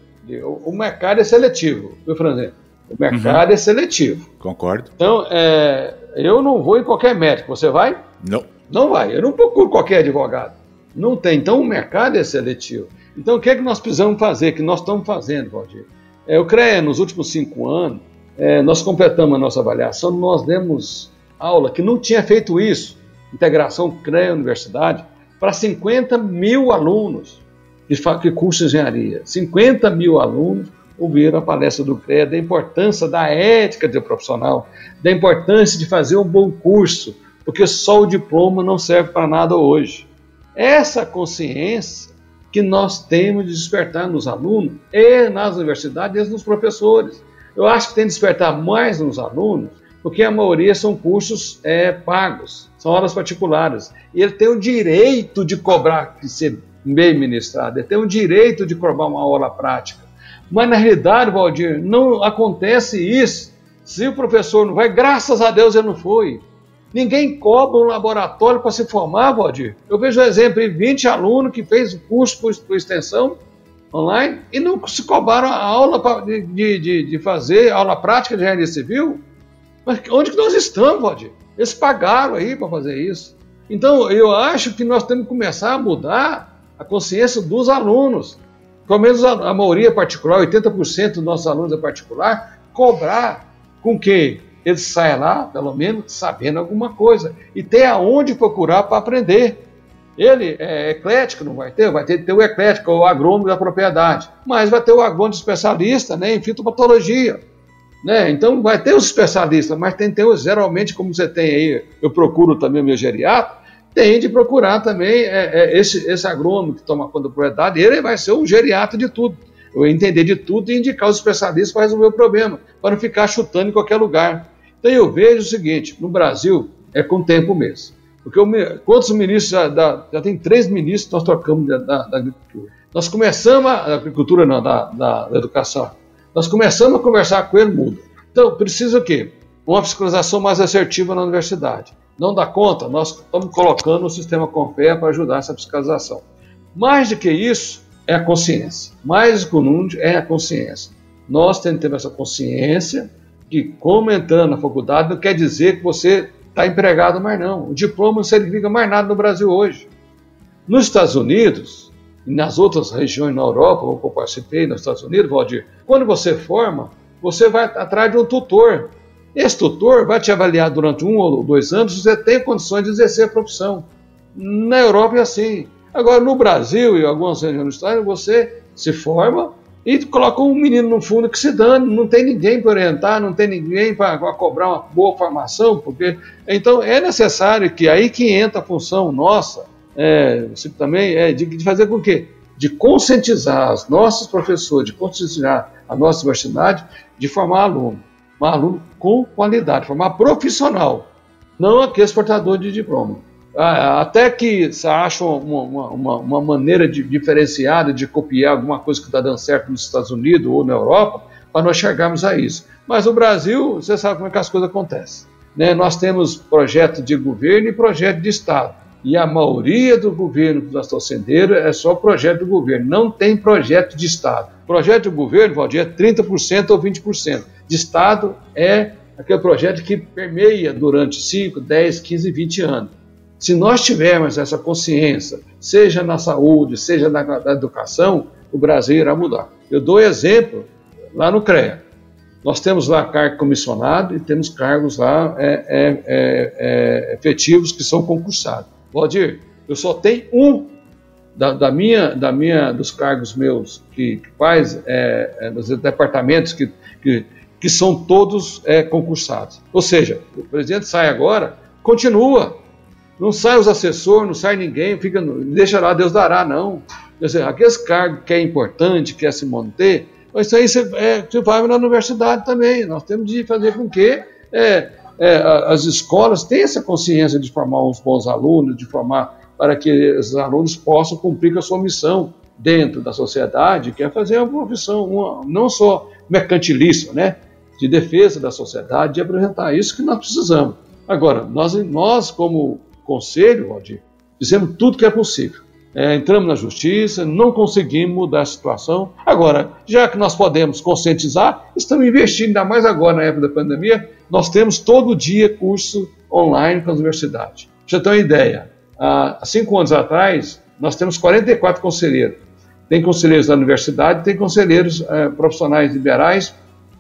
[0.44, 2.52] O, o mercado é seletivo, viu, Franzé?
[2.90, 3.54] O mercado uhum.
[3.54, 4.30] é seletivo.
[4.38, 4.92] Concordo.
[4.94, 7.56] Então, é, eu não vou em qualquer médico.
[7.56, 7.98] Você vai?
[8.30, 8.44] Não.
[8.70, 9.16] Não vai.
[9.16, 10.54] Eu não procuro qualquer advogado.
[10.94, 11.40] Não tem.
[11.40, 12.88] Então, o mercado é seletivo.
[13.18, 14.52] Então, o que é que nós precisamos fazer?
[14.52, 15.86] Que nós estamos fazendo, Valdir?
[16.28, 18.00] É, CREA, nos últimos cinco anos,
[18.38, 22.98] é, nós completamos a nossa avaliação, nós demos aula que não tinha feito isso,
[23.34, 25.04] integração CREA-Universidade,
[25.40, 27.42] para 50 mil alunos
[27.88, 29.22] que, que cursam engenharia.
[29.26, 34.70] 50 mil alunos ouviram a palestra do CREA da importância da ética do profissional,
[35.04, 39.58] da importância de fazer um bom curso, porque só o diploma não serve para nada
[39.58, 40.08] hoje.
[40.56, 42.13] Essa consciência
[42.54, 47.22] que nós temos de despertar nos alunos e nas universidades e nos professores.
[47.56, 49.72] Eu acho que tem que despertar mais nos alunos,
[50.04, 53.92] porque a maioria são cursos é, pagos, são aulas particulares.
[54.14, 58.68] E ele tem o direito de cobrar, de ser bem ministrado, ele tem o direito
[58.68, 60.04] de cobrar uma aula prática.
[60.52, 63.52] Mas na realidade, Valdir, não acontece isso.
[63.84, 66.40] Se o professor não vai, graças a Deus ele não foi.
[66.94, 69.76] Ninguém cobra um laboratório para se formar, Valdir.
[69.90, 73.38] Eu vejo o exemplo de 20 alunos que fez curso por, por extensão
[73.92, 78.44] online e não se cobraram a aula pra, de, de, de, fazer aula prática de
[78.44, 79.20] engenharia civil.
[79.84, 81.32] Mas onde que nós estamos, Valdir?
[81.58, 83.36] Eles pagaram aí para fazer isso.
[83.70, 88.38] Então, eu acho que nós temos que começar a mudar a consciência dos alunos.
[88.88, 93.52] Pelo menos a, a maioria particular, 80% dos nossos alunos é particular, cobrar
[93.82, 98.98] com que ele sai lá, pelo menos, sabendo alguma coisa e tem aonde procurar para
[98.98, 99.68] aprender.
[100.18, 101.90] Ele é eclético, não vai ter?
[101.90, 106.16] Vai ter, ter o eclético, o agrônomo da propriedade, mas vai ter o agrônomo especialista
[106.16, 107.40] né, em fitopatologia.
[108.06, 108.30] Né?
[108.30, 112.12] Então vai ter os especialistas, mas tem que ter, geralmente, como você tem aí, eu
[112.12, 116.82] procuro também o meu geriatra, tem de procurar também é, é, esse, esse agrônomo que
[116.82, 119.38] toma conta da propriedade, ele vai ser o geriatra de tudo,
[119.74, 123.28] eu entender de tudo e indicar os especialistas para resolver o problema, para não ficar
[123.28, 124.53] chutando em qualquer lugar.
[124.84, 127.96] Então eu vejo o seguinte, no Brasil é com tempo mesmo.
[128.22, 132.04] Porque o, quantos ministros, já, da, já tem três ministros que nós trocamos da, da,
[132.04, 132.70] da, agricultura.
[132.94, 135.92] Nós começamos, a, agricultura não, da, da, educação,
[136.36, 137.98] nós começamos a conversar com ele, muda.
[138.30, 139.32] Então, precisa o quê?
[139.66, 141.94] Uma fiscalização mais assertiva na universidade.
[142.20, 142.90] Não dá conta?
[142.90, 146.22] Nós estamos colocando o sistema Compé para ajudar essa fiscalização.
[146.76, 148.92] Mais do que isso, é a consciência.
[149.02, 150.92] Mais do que o número, é a consciência.
[151.30, 153.10] Nós temos que ter essa consciência
[153.54, 157.70] que, como entrando na faculdade, não quer dizer que você está empregado mais não.
[157.70, 159.88] O diploma não significa mais nada no Brasil hoje.
[160.68, 161.92] Nos Estados Unidos,
[162.26, 166.34] e nas outras regiões na Europa, como eu participei nos Estados Unidos, Valdir, quando você
[166.34, 166.90] forma,
[167.22, 168.90] você vai atrás de um tutor.
[169.36, 172.90] Esse tutor vai te avaliar durante um ou dois anos se você tem condições de
[172.90, 173.86] exercer a profissão.
[174.36, 175.68] Na Europa é assim.
[175.94, 179.54] Agora, no Brasil e algumas regiões do Estado, você se forma
[179.86, 183.34] e coloca um menino no fundo que se dane, não tem ninguém para orientar, não
[183.34, 186.18] tem ninguém para cobrar uma boa formação, porque
[186.48, 189.66] então é necessário que aí que entra a função nossa,
[189.96, 195.72] é, também é de, de, fazer com que de conscientizar os nossos professores, de conscientizar
[195.88, 196.86] a nossa universidade,
[197.18, 198.02] de formar aluno,
[198.40, 201.12] um aluno com qualidade, formar profissional,
[201.60, 203.18] não aquele portador de diploma.
[203.56, 209.00] Ah, até que você acha uma, uma, uma, maneira de, diferenciada de copiar alguma coisa
[209.00, 212.66] que está dando certo nos Estados Unidos ou na Europa, para nós chegarmos a isso.
[212.88, 215.28] Mas o Brasil, você sabe como é que as coisas acontecem.
[215.56, 215.76] Né?
[215.76, 218.74] Nós temos projeto de governo e projeto de Estado.
[219.04, 223.12] E a maioria do governo que nós estamos acendendo é só projeto do governo, não
[223.12, 224.50] tem projeto de Estado.
[224.66, 227.44] Projeto do governo, Valdir, é 30% ou 20%.
[227.68, 233.03] De Estado é aquele projeto que permeia durante 5, 10, 15, 20 anos.
[233.44, 239.14] Se nós tivermos essa consciência, seja na saúde, seja na, na educação, o Brasil irá
[239.14, 239.50] mudar.
[239.70, 240.64] Eu dou exemplo
[241.14, 241.84] lá no CREA.
[242.42, 247.84] Nós temos lá cargo comissionado e temos cargos lá é, é, é, é, efetivos que
[247.84, 248.68] são concursados.
[248.94, 250.70] Valdir, eu só tenho um
[251.36, 256.54] da, da, minha, da minha, dos cargos meus que, que faz é, é, nos departamentos
[256.54, 257.26] que, que,
[257.60, 259.60] que são todos concursados.
[259.74, 262.63] Ou seja, o presidente sai agora, continua
[263.24, 266.82] não sai os assessores, não sai ninguém, fica, deixa lá, Deus dará, não.
[267.18, 271.22] Quer dizer, aqueles cargos que é importante, quer se manter, mas isso aí você, é,
[271.22, 272.86] você vai na universidade também.
[272.86, 277.88] Nós temos de fazer com que é, é, as escolas tenham essa consciência de formar
[277.88, 282.34] uns bons alunos, de formar para que esses alunos possam cumprir com a sua missão
[282.58, 287.38] dentro da sociedade, que é fazer uma profissão uma, não só mercantilista, né,
[287.80, 290.76] de defesa da sociedade, de apresentar isso que nós precisamos.
[291.08, 294.02] Agora, nós, nós como conselho, Valdir,
[294.40, 295.62] dizendo tudo que é possível.
[295.96, 299.12] É, entramos na justiça, não conseguimos mudar a situação.
[299.24, 304.10] Agora, já que nós podemos conscientizar, estamos investindo, ainda mais agora na época da pandemia,
[304.30, 307.70] nós temos todo dia curso online com a universidade.
[307.88, 312.38] Pra você uma ideia, há cinco anos atrás, nós temos 44 conselheiros.
[312.90, 316.56] Tem conselheiros da universidade, tem conselheiros é, profissionais liberais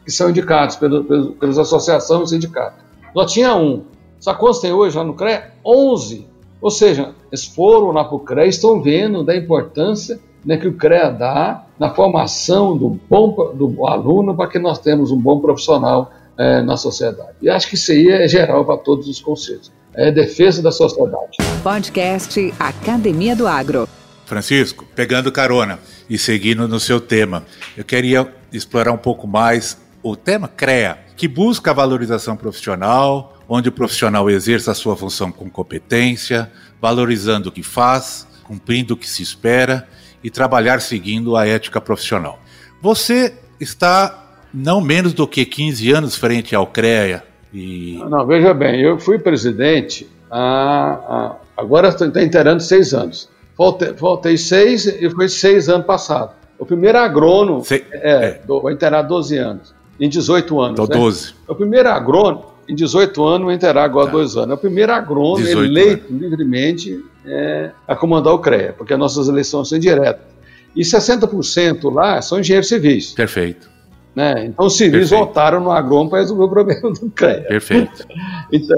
[0.05, 2.79] que são indicados pelo, pelo, pelas associações e sindicatos.
[3.15, 3.83] Nós tinha um,
[4.31, 5.51] Quantos tem hoje lá no CREA?
[5.65, 6.27] 11.
[6.61, 10.67] Ou seja, eles foram lá para o CREA e estão vendo da importância né, que
[10.67, 15.39] o CREA dá na formação do bom do aluno para que nós tenhamos um bom
[15.39, 17.33] profissional é, na sociedade.
[17.41, 19.71] E acho que isso aí é geral para todos os conselhos.
[19.93, 21.37] É defesa da sociedade.
[21.61, 23.87] Podcast Academia do Agro.
[24.25, 27.43] Francisco, pegando carona e seguindo no seu tema,
[27.77, 33.69] eu queria explorar um pouco mais o tema CREA, que busca a valorização profissional, onde
[33.69, 36.51] o profissional exerça a sua função com competência,
[36.81, 39.87] valorizando o que faz, cumprindo o que se espera
[40.23, 42.39] e trabalhar seguindo a ética profissional.
[42.81, 47.99] Você está não menos do que 15 anos frente ao CREA e...
[48.09, 53.29] Não, veja bem, eu fui presidente há, há agora está inteirando seis anos.
[53.57, 56.31] Voltei, voltei, seis e foi seis anos passado.
[56.57, 57.85] O primeiro agrônomo Se...
[57.91, 58.41] é, é.
[58.45, 60.79] Do, vai inteirar 12 anos, em 18 anos.
[60.79, 60.95] Então, né?
[60.95, 61.33] 12.
[61.47, 64.11] O primeiro agrônomo, em 18 anos, vai inteirar agora tá.
[64.13, 64.51] dois anos.
[64.51, 66.21] É o primeiro agrônomo eleito anos.
[66.21, 70.33] livremente é, a comandar o CREA, porque as nossas eleições são diretas.
[70.75, 73.11] E 60% lá são engenheiros civis.
[73.11, 73.71] Perfeito.
[74.15, 74.45] Né?
[74.45, 75.25] Então os civis Perfeito.
[75.25, 77.41] votaram no agrônomo para resolver o problema do CREA.
[77.41, 78.05] Perfeito.
[78.51, 78.77] então...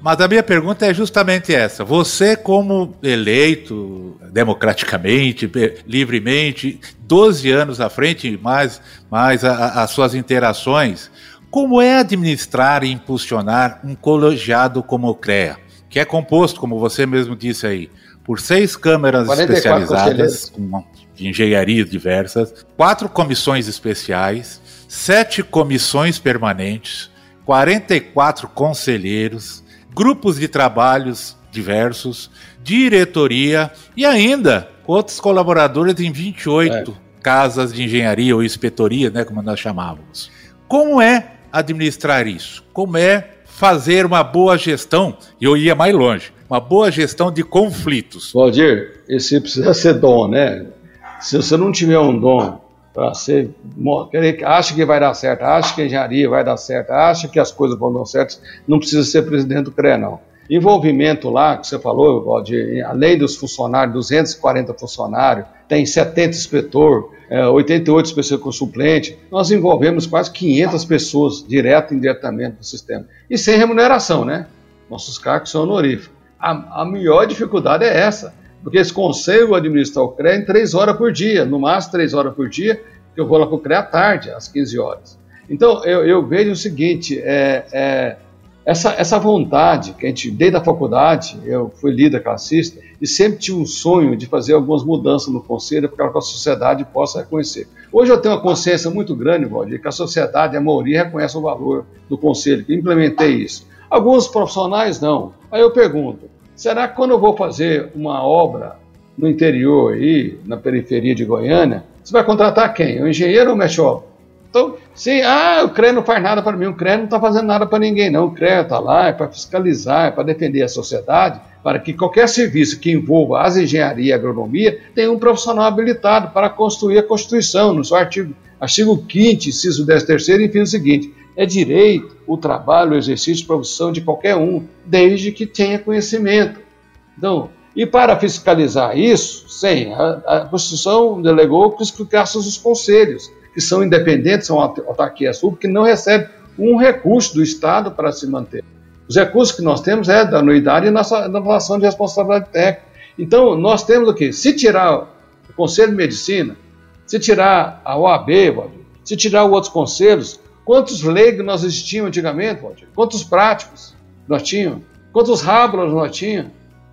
[0.00, 1.82] Mas a minha pergunta é justamente essa.
[1.82, 5.50] Você, como eleito democraticamente,
[5.86, 11.10] livremente, 12 anos à frente, mais, mais as suas interações
[11.54, 15.56] como é administrar e impulsionar um colegiado como o CREA,
[15.88, 17.88] que é composto, como você mesmo disse aí,
[18.24, 20.52] por seis câmeras especializadas
[21.14, 27.08] de engenharia diversas, quatro comissões especiais, sete comissões permanentes,
[27.44, 29.62] 44 conselheiros,
[29.94, 32.32] grupos de trabalhos diversos,
[32.64, 37.22] diretoria e ainda outros colaboradores em 28 é.
[37.22, 40.32] casas de engenharia ou inspetoria, né, como nós chamávamos.
[40.66, 42.64] Como é administrar isso?
[42.72, 45.16] Como é fazer uma boa gestão?
[45.40, 48.32] E eu ia mais longe, uma boa gestão de conflitos.
[48.34, 50.66] Valdir, esse precisa ser dom, né?
[51.20, 52.60] Se você não tiver um dom
[52.92, 53.50] para ser,
[54.44, 57.50] acha que vai dar certo, acha que a engenharia vai dar certo, acha que as
[57.50, 60.20] coisas vão dar certo, não precisa ser presidente do CRE, não.
[60.48, 62.36] Envolvimento lá, que você falou,
[62.86, 70.06] além dos funcionários, 240 funcionários, tem 70 inspetor, é, 88 inspetor com suplente, nós envolvemos
[70.06, 73.06] quase 500 pessoas, direto e indiretamente no sistema.
[73.28, 74.46] E sem remuneração, né?
[74.90, 76.14] Nossos cargos são honoríficos.
[76.38, 80.96] A, a maior dificuldade é essa, porque esse conselho administrar o CREA em três horas
[80.96, 82.82] por dia, no máximo três horas por dia,
[83.14, 85.18] que eu vou lá para o CREA à tarde, às 15 horas.
[85.48, 88.16] Então, eu, eu vejo o seguinte, é, é
[88.64, 93.38] essa, essa vontade que a gente, desde a faculdade, eu fui líder classista e sempre
[93.38, 97.68] tive um sonho de fazer algumas mudanças no conselho para que a sociedade possa reconhecer.
[97.92, 101.42] Hoje eu tenho uma consciência muito grande, Valdir, que a sociedade, a maioria, reconhece o
[101.42, 103.66] valor do conselho, que implementei isso.
[103.90, 105.34] Alguns profissionais não.
[105.52, 108.76] Aí eu pergunto, será que quando eu vou fazer uma obra
[109.16, 113.02] no interior aí, na periferia de Goiânia, você vai contratar quem?
[113.02, 114.04] O engenheiro ou o mechó?
[114.54, 117.46] Então, sim, ah, o CREA não faz nada para mim, o CREA não está fazendo
[117.46, 118.26] nada para ninguém, não.
[118.26, 122.28] O CREA está lá é para fiscalizar, é para defender a sociedade, para que qualquer
[122.28, 127.74] serviço que envolva as engenharia e agronomia tenha um profissional habilitado para construir a Constituição,
[127.74, 132.92] no seu artigo, artigo 5 inciso 13 terceiro, enfim, o seguinte, é direito o trabalho,
[132.92, 136.60] o exercício de profissão de qualquer um, desde que tenha conhecimento.
[137.18, 143.60] Então, e para fiscalizar isso, sim, a, a Constituição delegou que explicasse os conselhos que
[143.60, 146.28] são independentes, são autarquias públicas, que não recebem
[146.58, 148.64] um recurso do Estado para se manter.
[149.08, 152.82] Os recursos que nós temos é da anuidade e nossa relação de responsabilidade técnica.
[153.18, 154.32] Então, nós temos o quê?
[154.32, 155.08] Se tirar
[155.48, 156.56] o Conselho de Medicina,
[157.06, 158.30] se tirar a OAB,
[159.04, 162.88] se tirar outros conselhos, quantos leigos nós existíamos antigamente, Valdir?
[162.94, 163.94] Quantos práticos
[164.26, 164.82] nós tínhamos?
[165.12, 166.50] Quantos rábulos nós tínhamos?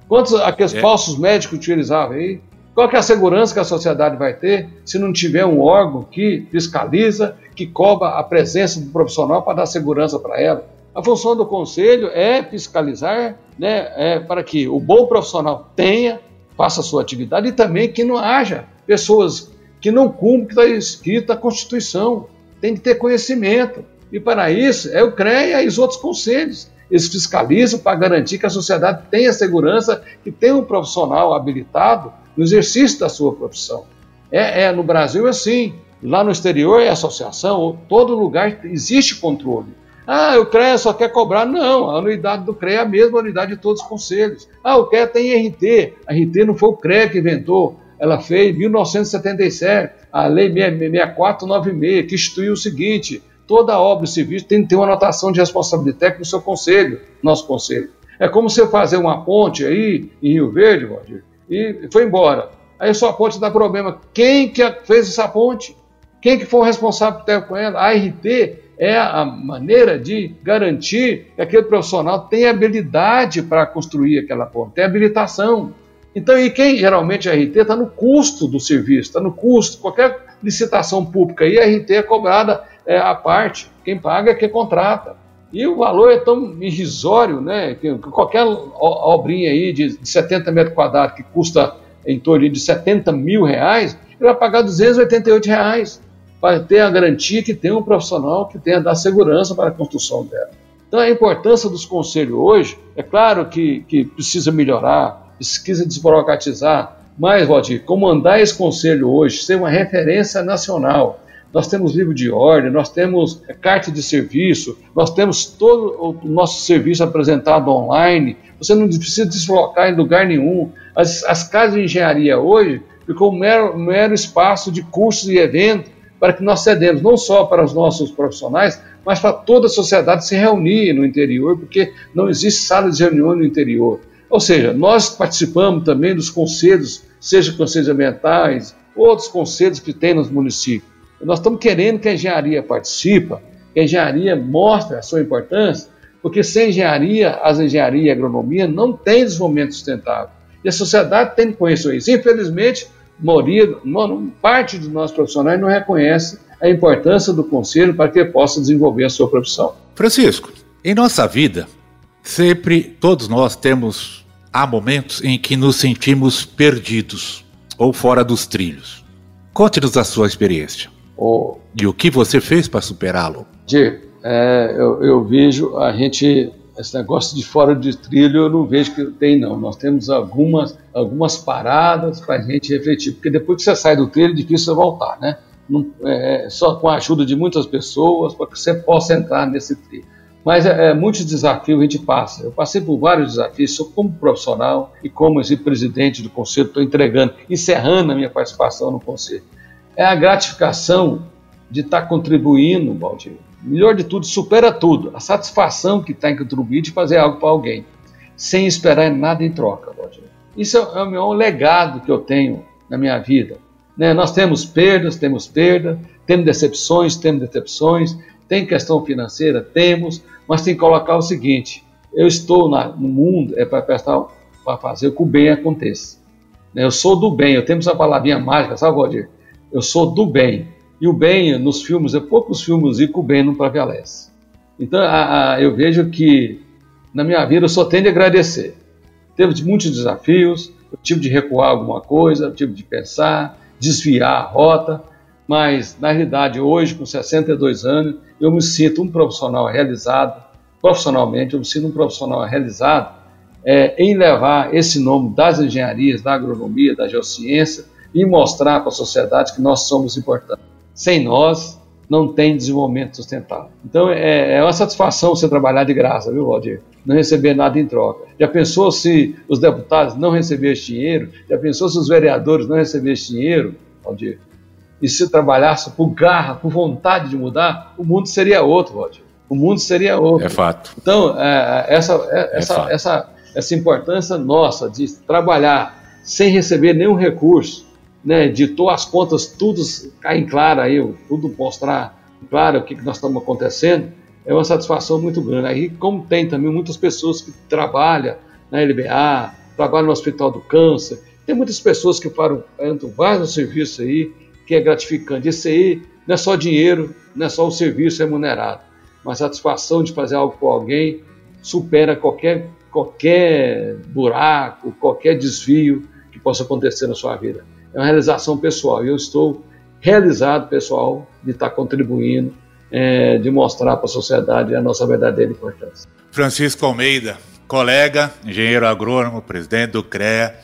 [0.08, 0.82] Quantos aqueles é.
[0.82, 2.42] falsos médicos utilizavam aí?
[2.74, 6.48] Qual é a segurança que a sociedade vai ter se não tiver um órgão que
[6.50, 10.66] fiscaliza, que cobra a presença do profissional para dar segurança para ela?
[10.96, 16.20] A função do conselho é fiscalizar né, é, para que o bom profissional tenha,
[16.56, 19.52] faça a sua atividade e também que não haja pessoas
[19.82, 22.28] que não cumprem o que está escrito na Constituição.
[22.62, 23.84] Tem que ter conhecimento.
[24.12, 26.70] E para isso é o CREA e os outros conselhos.
[26.90, 32.44] Eles fiscalizam para garantir que a sociedade tenha segurança, que tenha um profissional habilitado no
[32.44, 33.86] exercício da sua profissão.
[34.32, 39.82] É, é no Brasil é assim, lá no exterior é associação, todo lugar existe controle.
[40.06, 41.46] Ah, o CREA só quer cobrar.
[41.46, 44.50] Não, a anuidade do CREA é a mesma anuidade de todos os conselhos.
[44.64, 45.94] Ah, o CREA tem RT.
[46.08, 47.80] A RT não foi o CREA que inventou.
[48.00, 54.64] Ela fez em 1977, a Lei 6496, que instituiu o seguinte: toda obra civil tem
[54.64, 57.92] que ter uma anotação de responsabilidade técnica no seu conselho, nosso conselho.
[58.20, 62.50] É como você fazer uma ponte aí em Rio Verde, Valdir, e foi embora.
[62.80, 64.00] Aí sua ponte dá problema.
[64.14, 65.76] Quem que fez essa ponte?
[66.22, 67.80] Quem que foi o responsável por ter com ela?
[67.80, 74.46] A RT é a maneira de garantir que aquele profissional tem habilidade para construir aquela
[74.46, 75.74] ponte, tem habilitação.
[76.16, 80.36] Então, e quem geralmente a RT está no custo do serviço, está no custo, qualquer
[80.42, 85.16] licitação pública aí, a RT é cobrada é, à parte, quem paga é quem contrata.
[85.52, 87.76] E o valor é tão irrisório, né?
[87.76, 91.76] Que qualquer obrinha aí de 70 metros quadrados que custa
[92.06, 96.02] em torno de 70 mil reais, ele vai pagar 288 reais
[96.40, 100.26] para ter a garantia que tem um profissional que tenha dar segurança para a construção
[100.26, 100.50] dela.
[100.88, 107.48] Então a importância dos conselhos hoje, é claro que, que precisa melhorar, precisa desburocratizar, mas,
[107.48, 111.20] Valdir, comandar esse conselho hoje, ser uma referência nacional,
[111.54, 116.62] nós temos livro de ordem, nós temos carta de serviço, nós temos todo o nosso
[116.62, 118.38] serviço apresentado online.
[118.58, 120.72] Você não precisa deslocar em lugar nenhum.
[120.96, 125.92] As, as casas de engenharia hoje ficou um mero, mero espaço de cursos e eventos
[126.20, 130.26] para que nós cedemos não só para os nossos profissionais, mas para toda a sociedade
[130.26, 134.00] se reunir no interior, porque não existe sala de reunião no interior.
[134.30, 140.30] Ou seja, nós participamos também dos conselhos, seja conselhos ambientais, outros conselhos que tem nos
[140.30, 140.91] municípios.
[141.24, 143.36] Nós estamos querendo que a engenharia participe,
[143.74, 145.90] que a engenharia mostre a sua importância,
[146.22, 150.30] Porque sem engenharia, as engenharia e agronomia não têm desenvolvimento sustentável.
[150.64, 152.12] E a sociedade tem que conhecer isso.
[152.12, 152.88] Infelizmente,
[153.20, 153.76] maioria,
[154.42, 159.10] parte dos nossos profissionais não reconhece a importância do conselho para que possa desenvolver a
[159.10, 159.74] sua profissão.
[159.96, 160.52] Francisco,
[160.84, 161.68] em nossa vida,
[162.22, 167.44] sempre todos nós temos há momentos em que nos sentimos perdidos
[167.80, 169.04] ou fora dos trilhos.
[169.54, 170.92] Conte-nos a sua experiência.
[171.80, 173.46] E o que você fez para superá-lo?
[173.66, 178.66] Diego, é, eu, eu, vejo a gente, esse negócio de fora de trilho, eu não
[178.66, 179.58] vejo que tem, não.
[179.58, 184.08] Nós temos algumas, algumas paradas para a gente refletir, porque depois que você sai do
[184.08, 185.38] trilho, é difícil voltar, né?
[185.70, 189.76] Não, é, só com a ajuda de muitas pessoas para que você possa entrar nesse
[189.76, 190.06] trilho.
[190.44, 192.44] Mas é, é, muitos desafios a gente passa.
[192.44, 196.82] Eu passei por vários desafios, sou como profissional e como esse presidente do conselho, estou
[196.82, 199.44] entregando, encerrando a minha participação no conselho.
[199.96, 201.24] É a gratificação
[201.70, 203.34] de estar tá contribuindo, Valdir.
[203.62, 205.12] Melhor de tudo, supera tudo.
[205.14, 207.86] A satisfação que está em contribuir de fazer algo para alguém,
[208.36, 210.24] sem esperar nada em troca, Valdir.
[210.58, 213.58] Isso é, é o meu legado que eu tenho na minha vida.
[213.96, 214.14] Né?
[214.14, 218.18] Nós temos perdas, temos perda, temos decepções, temos decepções,
[218.48, 219.62] tem questão financeira?
[219.62, 221.84] Temos, mas tem que colocar o seguinte:
[222.14, 224.22] eu estou na, no mundo é para prestar,
[224.66, 226.18] para fazer que o bem aconteça.
[226.74, 226.84] Né?
[226.84, 229.30] Eu sou do bem, eu tenho essa palavrinha mágica, sabe, Valdir?
[229.72, 230.68] Eu sou do bem.
[231.00, 234.30] E o bem, nos filmes, é poucos filmes e o bem não prevalece.
[234.80, 236.60] Então, a, a, eu vejo que
[237.14, 238.76] na minha vida eu só tenho de agradecer.
[239.36, 245.02] Teve muitos desafios, eu tive de recuar alguma coisa, tive de pensar, desviar a rota,
[245.48, 250.44] mas na realidade hoje, com 62 anos, eu me sinto um profissional realizado,
[250.82, 253.22] profissionalmente, eu me sinto um profissional realizado
[253.64, 258.92] é, em levar esse nome das engenharias, da agronomia, da geociência e mostrar para a
[258.92, 260.64] sociedade que nós somos importantes.
[260.94, 263.70] Sem nós, não tem desenvolvimento sustentável.
[263.86, 266.82] Então é, é uma satisfação você trabalhar de graça, viu, Valdir?
[267.06, 268.26] Não receber nada em troca.
[268.40, 271.30] Já pensou se os deputados não receberem esse dinheiro?
[271.50, 274.40] Já pensou se os vereadores não receberem esse dinheiro, Valdir?
[275.02, 279.24] e se trabalhasse por garra, por vontade de mudar, o mundo seria outro, Roger.
[279.50, 280.46] O mundo seria outro.
[280.46, 280.94] É fato.
[281.02, 282.92] Então, é, essa, é, essa, fato.
[282.92, 287.86] essa, essa importância nossa de trabalhar sem receber nenhum recurso,
[288.24, 289.82] né, todas as contas, tudo
[290.20, 292.20] cair claro aí, tudo mostrar
[292.50, 294.12] claro o que, que nós estamos acontecendo,
[294.46, 295.68] é uma satisfação muito grande.
[295.68, 298.36] Aí, como tem também muitas pessoas que trabalham
[298.70, 304.00] na LBA, trabalham no Hospital do Câncer, tem muitas pessoas que falam, entram vários serviços
[304.00, 304.32] aí,
[304.66, 305.50] que é gratificante.
[305.50, 308.82] Isso aí não é só dinheiro, não é só o serviço remunerado,
[309.24, 311.22] mas a satisfação de fazer algo por alguém
[311.62, 317.66] supera qualquer, qualquer buraco, qualquer desvio que possa acontecer na sua vida.
[317.94, 319.64] É uma realização pessoal e eu estou
[320.00, 322.54] realizado, pessoal, de estar contribuindo,
[322.92, 326.10] é, de mostrar para a sociedade a nossa verdadeira importância.
[326.32, 327.38] Francisco Almeida,
[327.68, 330.56] colega, engenheiro agrônomo, presidente do CREA,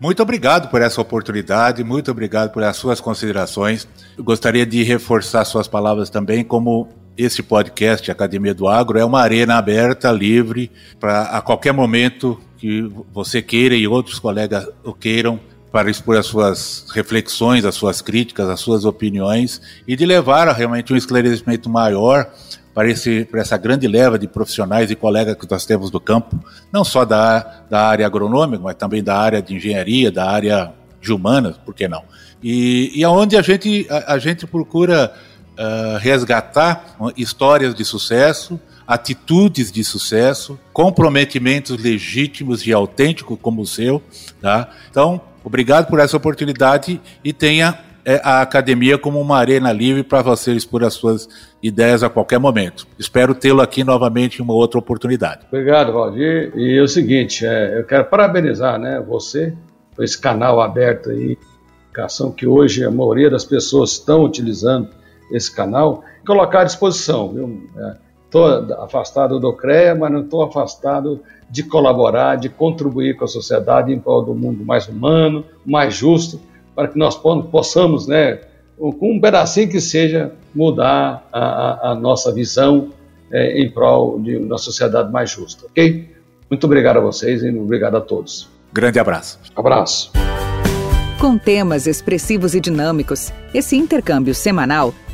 [0.00, 3.86] muito obrigado por essa oportunidade, muito obrigado por as suas considerações.
[4.16, 9.20] Eu gostaria de reforçar suas palavras também, como esse podcast Academia do Agro é uma
[9.20, 10.70] arena aberta, livre,
[11.00, 15.40] para a qualquer momento que você queira e outros colegas o queiram,
[15.70, 20.92] para expor as suas reflexões, as suas críticas, as suas opiniões e de levar realmente
[20.92, 22.30] um esclarecimento maior
[22.74, 26.38] para, esse, para essa grande leva de profissionais e colegas que nós temos do campo,
[26.72, 31.12] não só da, da área agronômica, mas também da área de engenharia, da área de
[31.12, 32.02] humanas, por que não?
[32.42, 35.12] E, e aonde a gente, a, a gente procura
[35.58, 44.02] uh, resgatar histórias de sucesso, atitudes de sucesso, comprometimentos legítimos e autênticos como o seu,
[44.40, 44.70] tá?
[44.88, 50.22] Então, obrigado por essa oportunidade e tenha é a academia como uma arena livre para
[50.22, 51.28] você expor as suas
[51.62, 52.86] ideias a qualquer momento.
[52.98, 55.40] Espero tê-lo aqui novamente em uma outra oportunidade.
[55.52, 56.50] Obrigado, Valdir.
[56.56, 59.52] E é o seguinte, é, eu quero parabenizar né, você
[59.94, 61.36] por esse canal aberto aí,
[61.90, 64.88] educação que hoje a maioria das pessoas estão utilizando
[65.30, 67.34] esse canal, colocar à disposição.
[68.24, 71.20] Estou é, afastado do CREA, mas não estou afastado
[71.50, 76.40] de colaborar, de contribuir com a sociedade em prol do mundo mais humano, mais justo,
[76.74, 78.40] para que nós possamos, né,
[78.76, 82.90] com um pedacinho que seja, mudar a, a nossa visão
[83.32, 86.08] é, em prol de uma sociedade mais justa, ok?
[86.50, 88.48] Muito obrigado a vocês e obrigado a todos.
[88.72, 89.38] Grande abraço.
[89.56, 90.12] Abraço.
[91.20, 94.94] Com temas expressivos e dinâmicos, esse intercâmbio semanal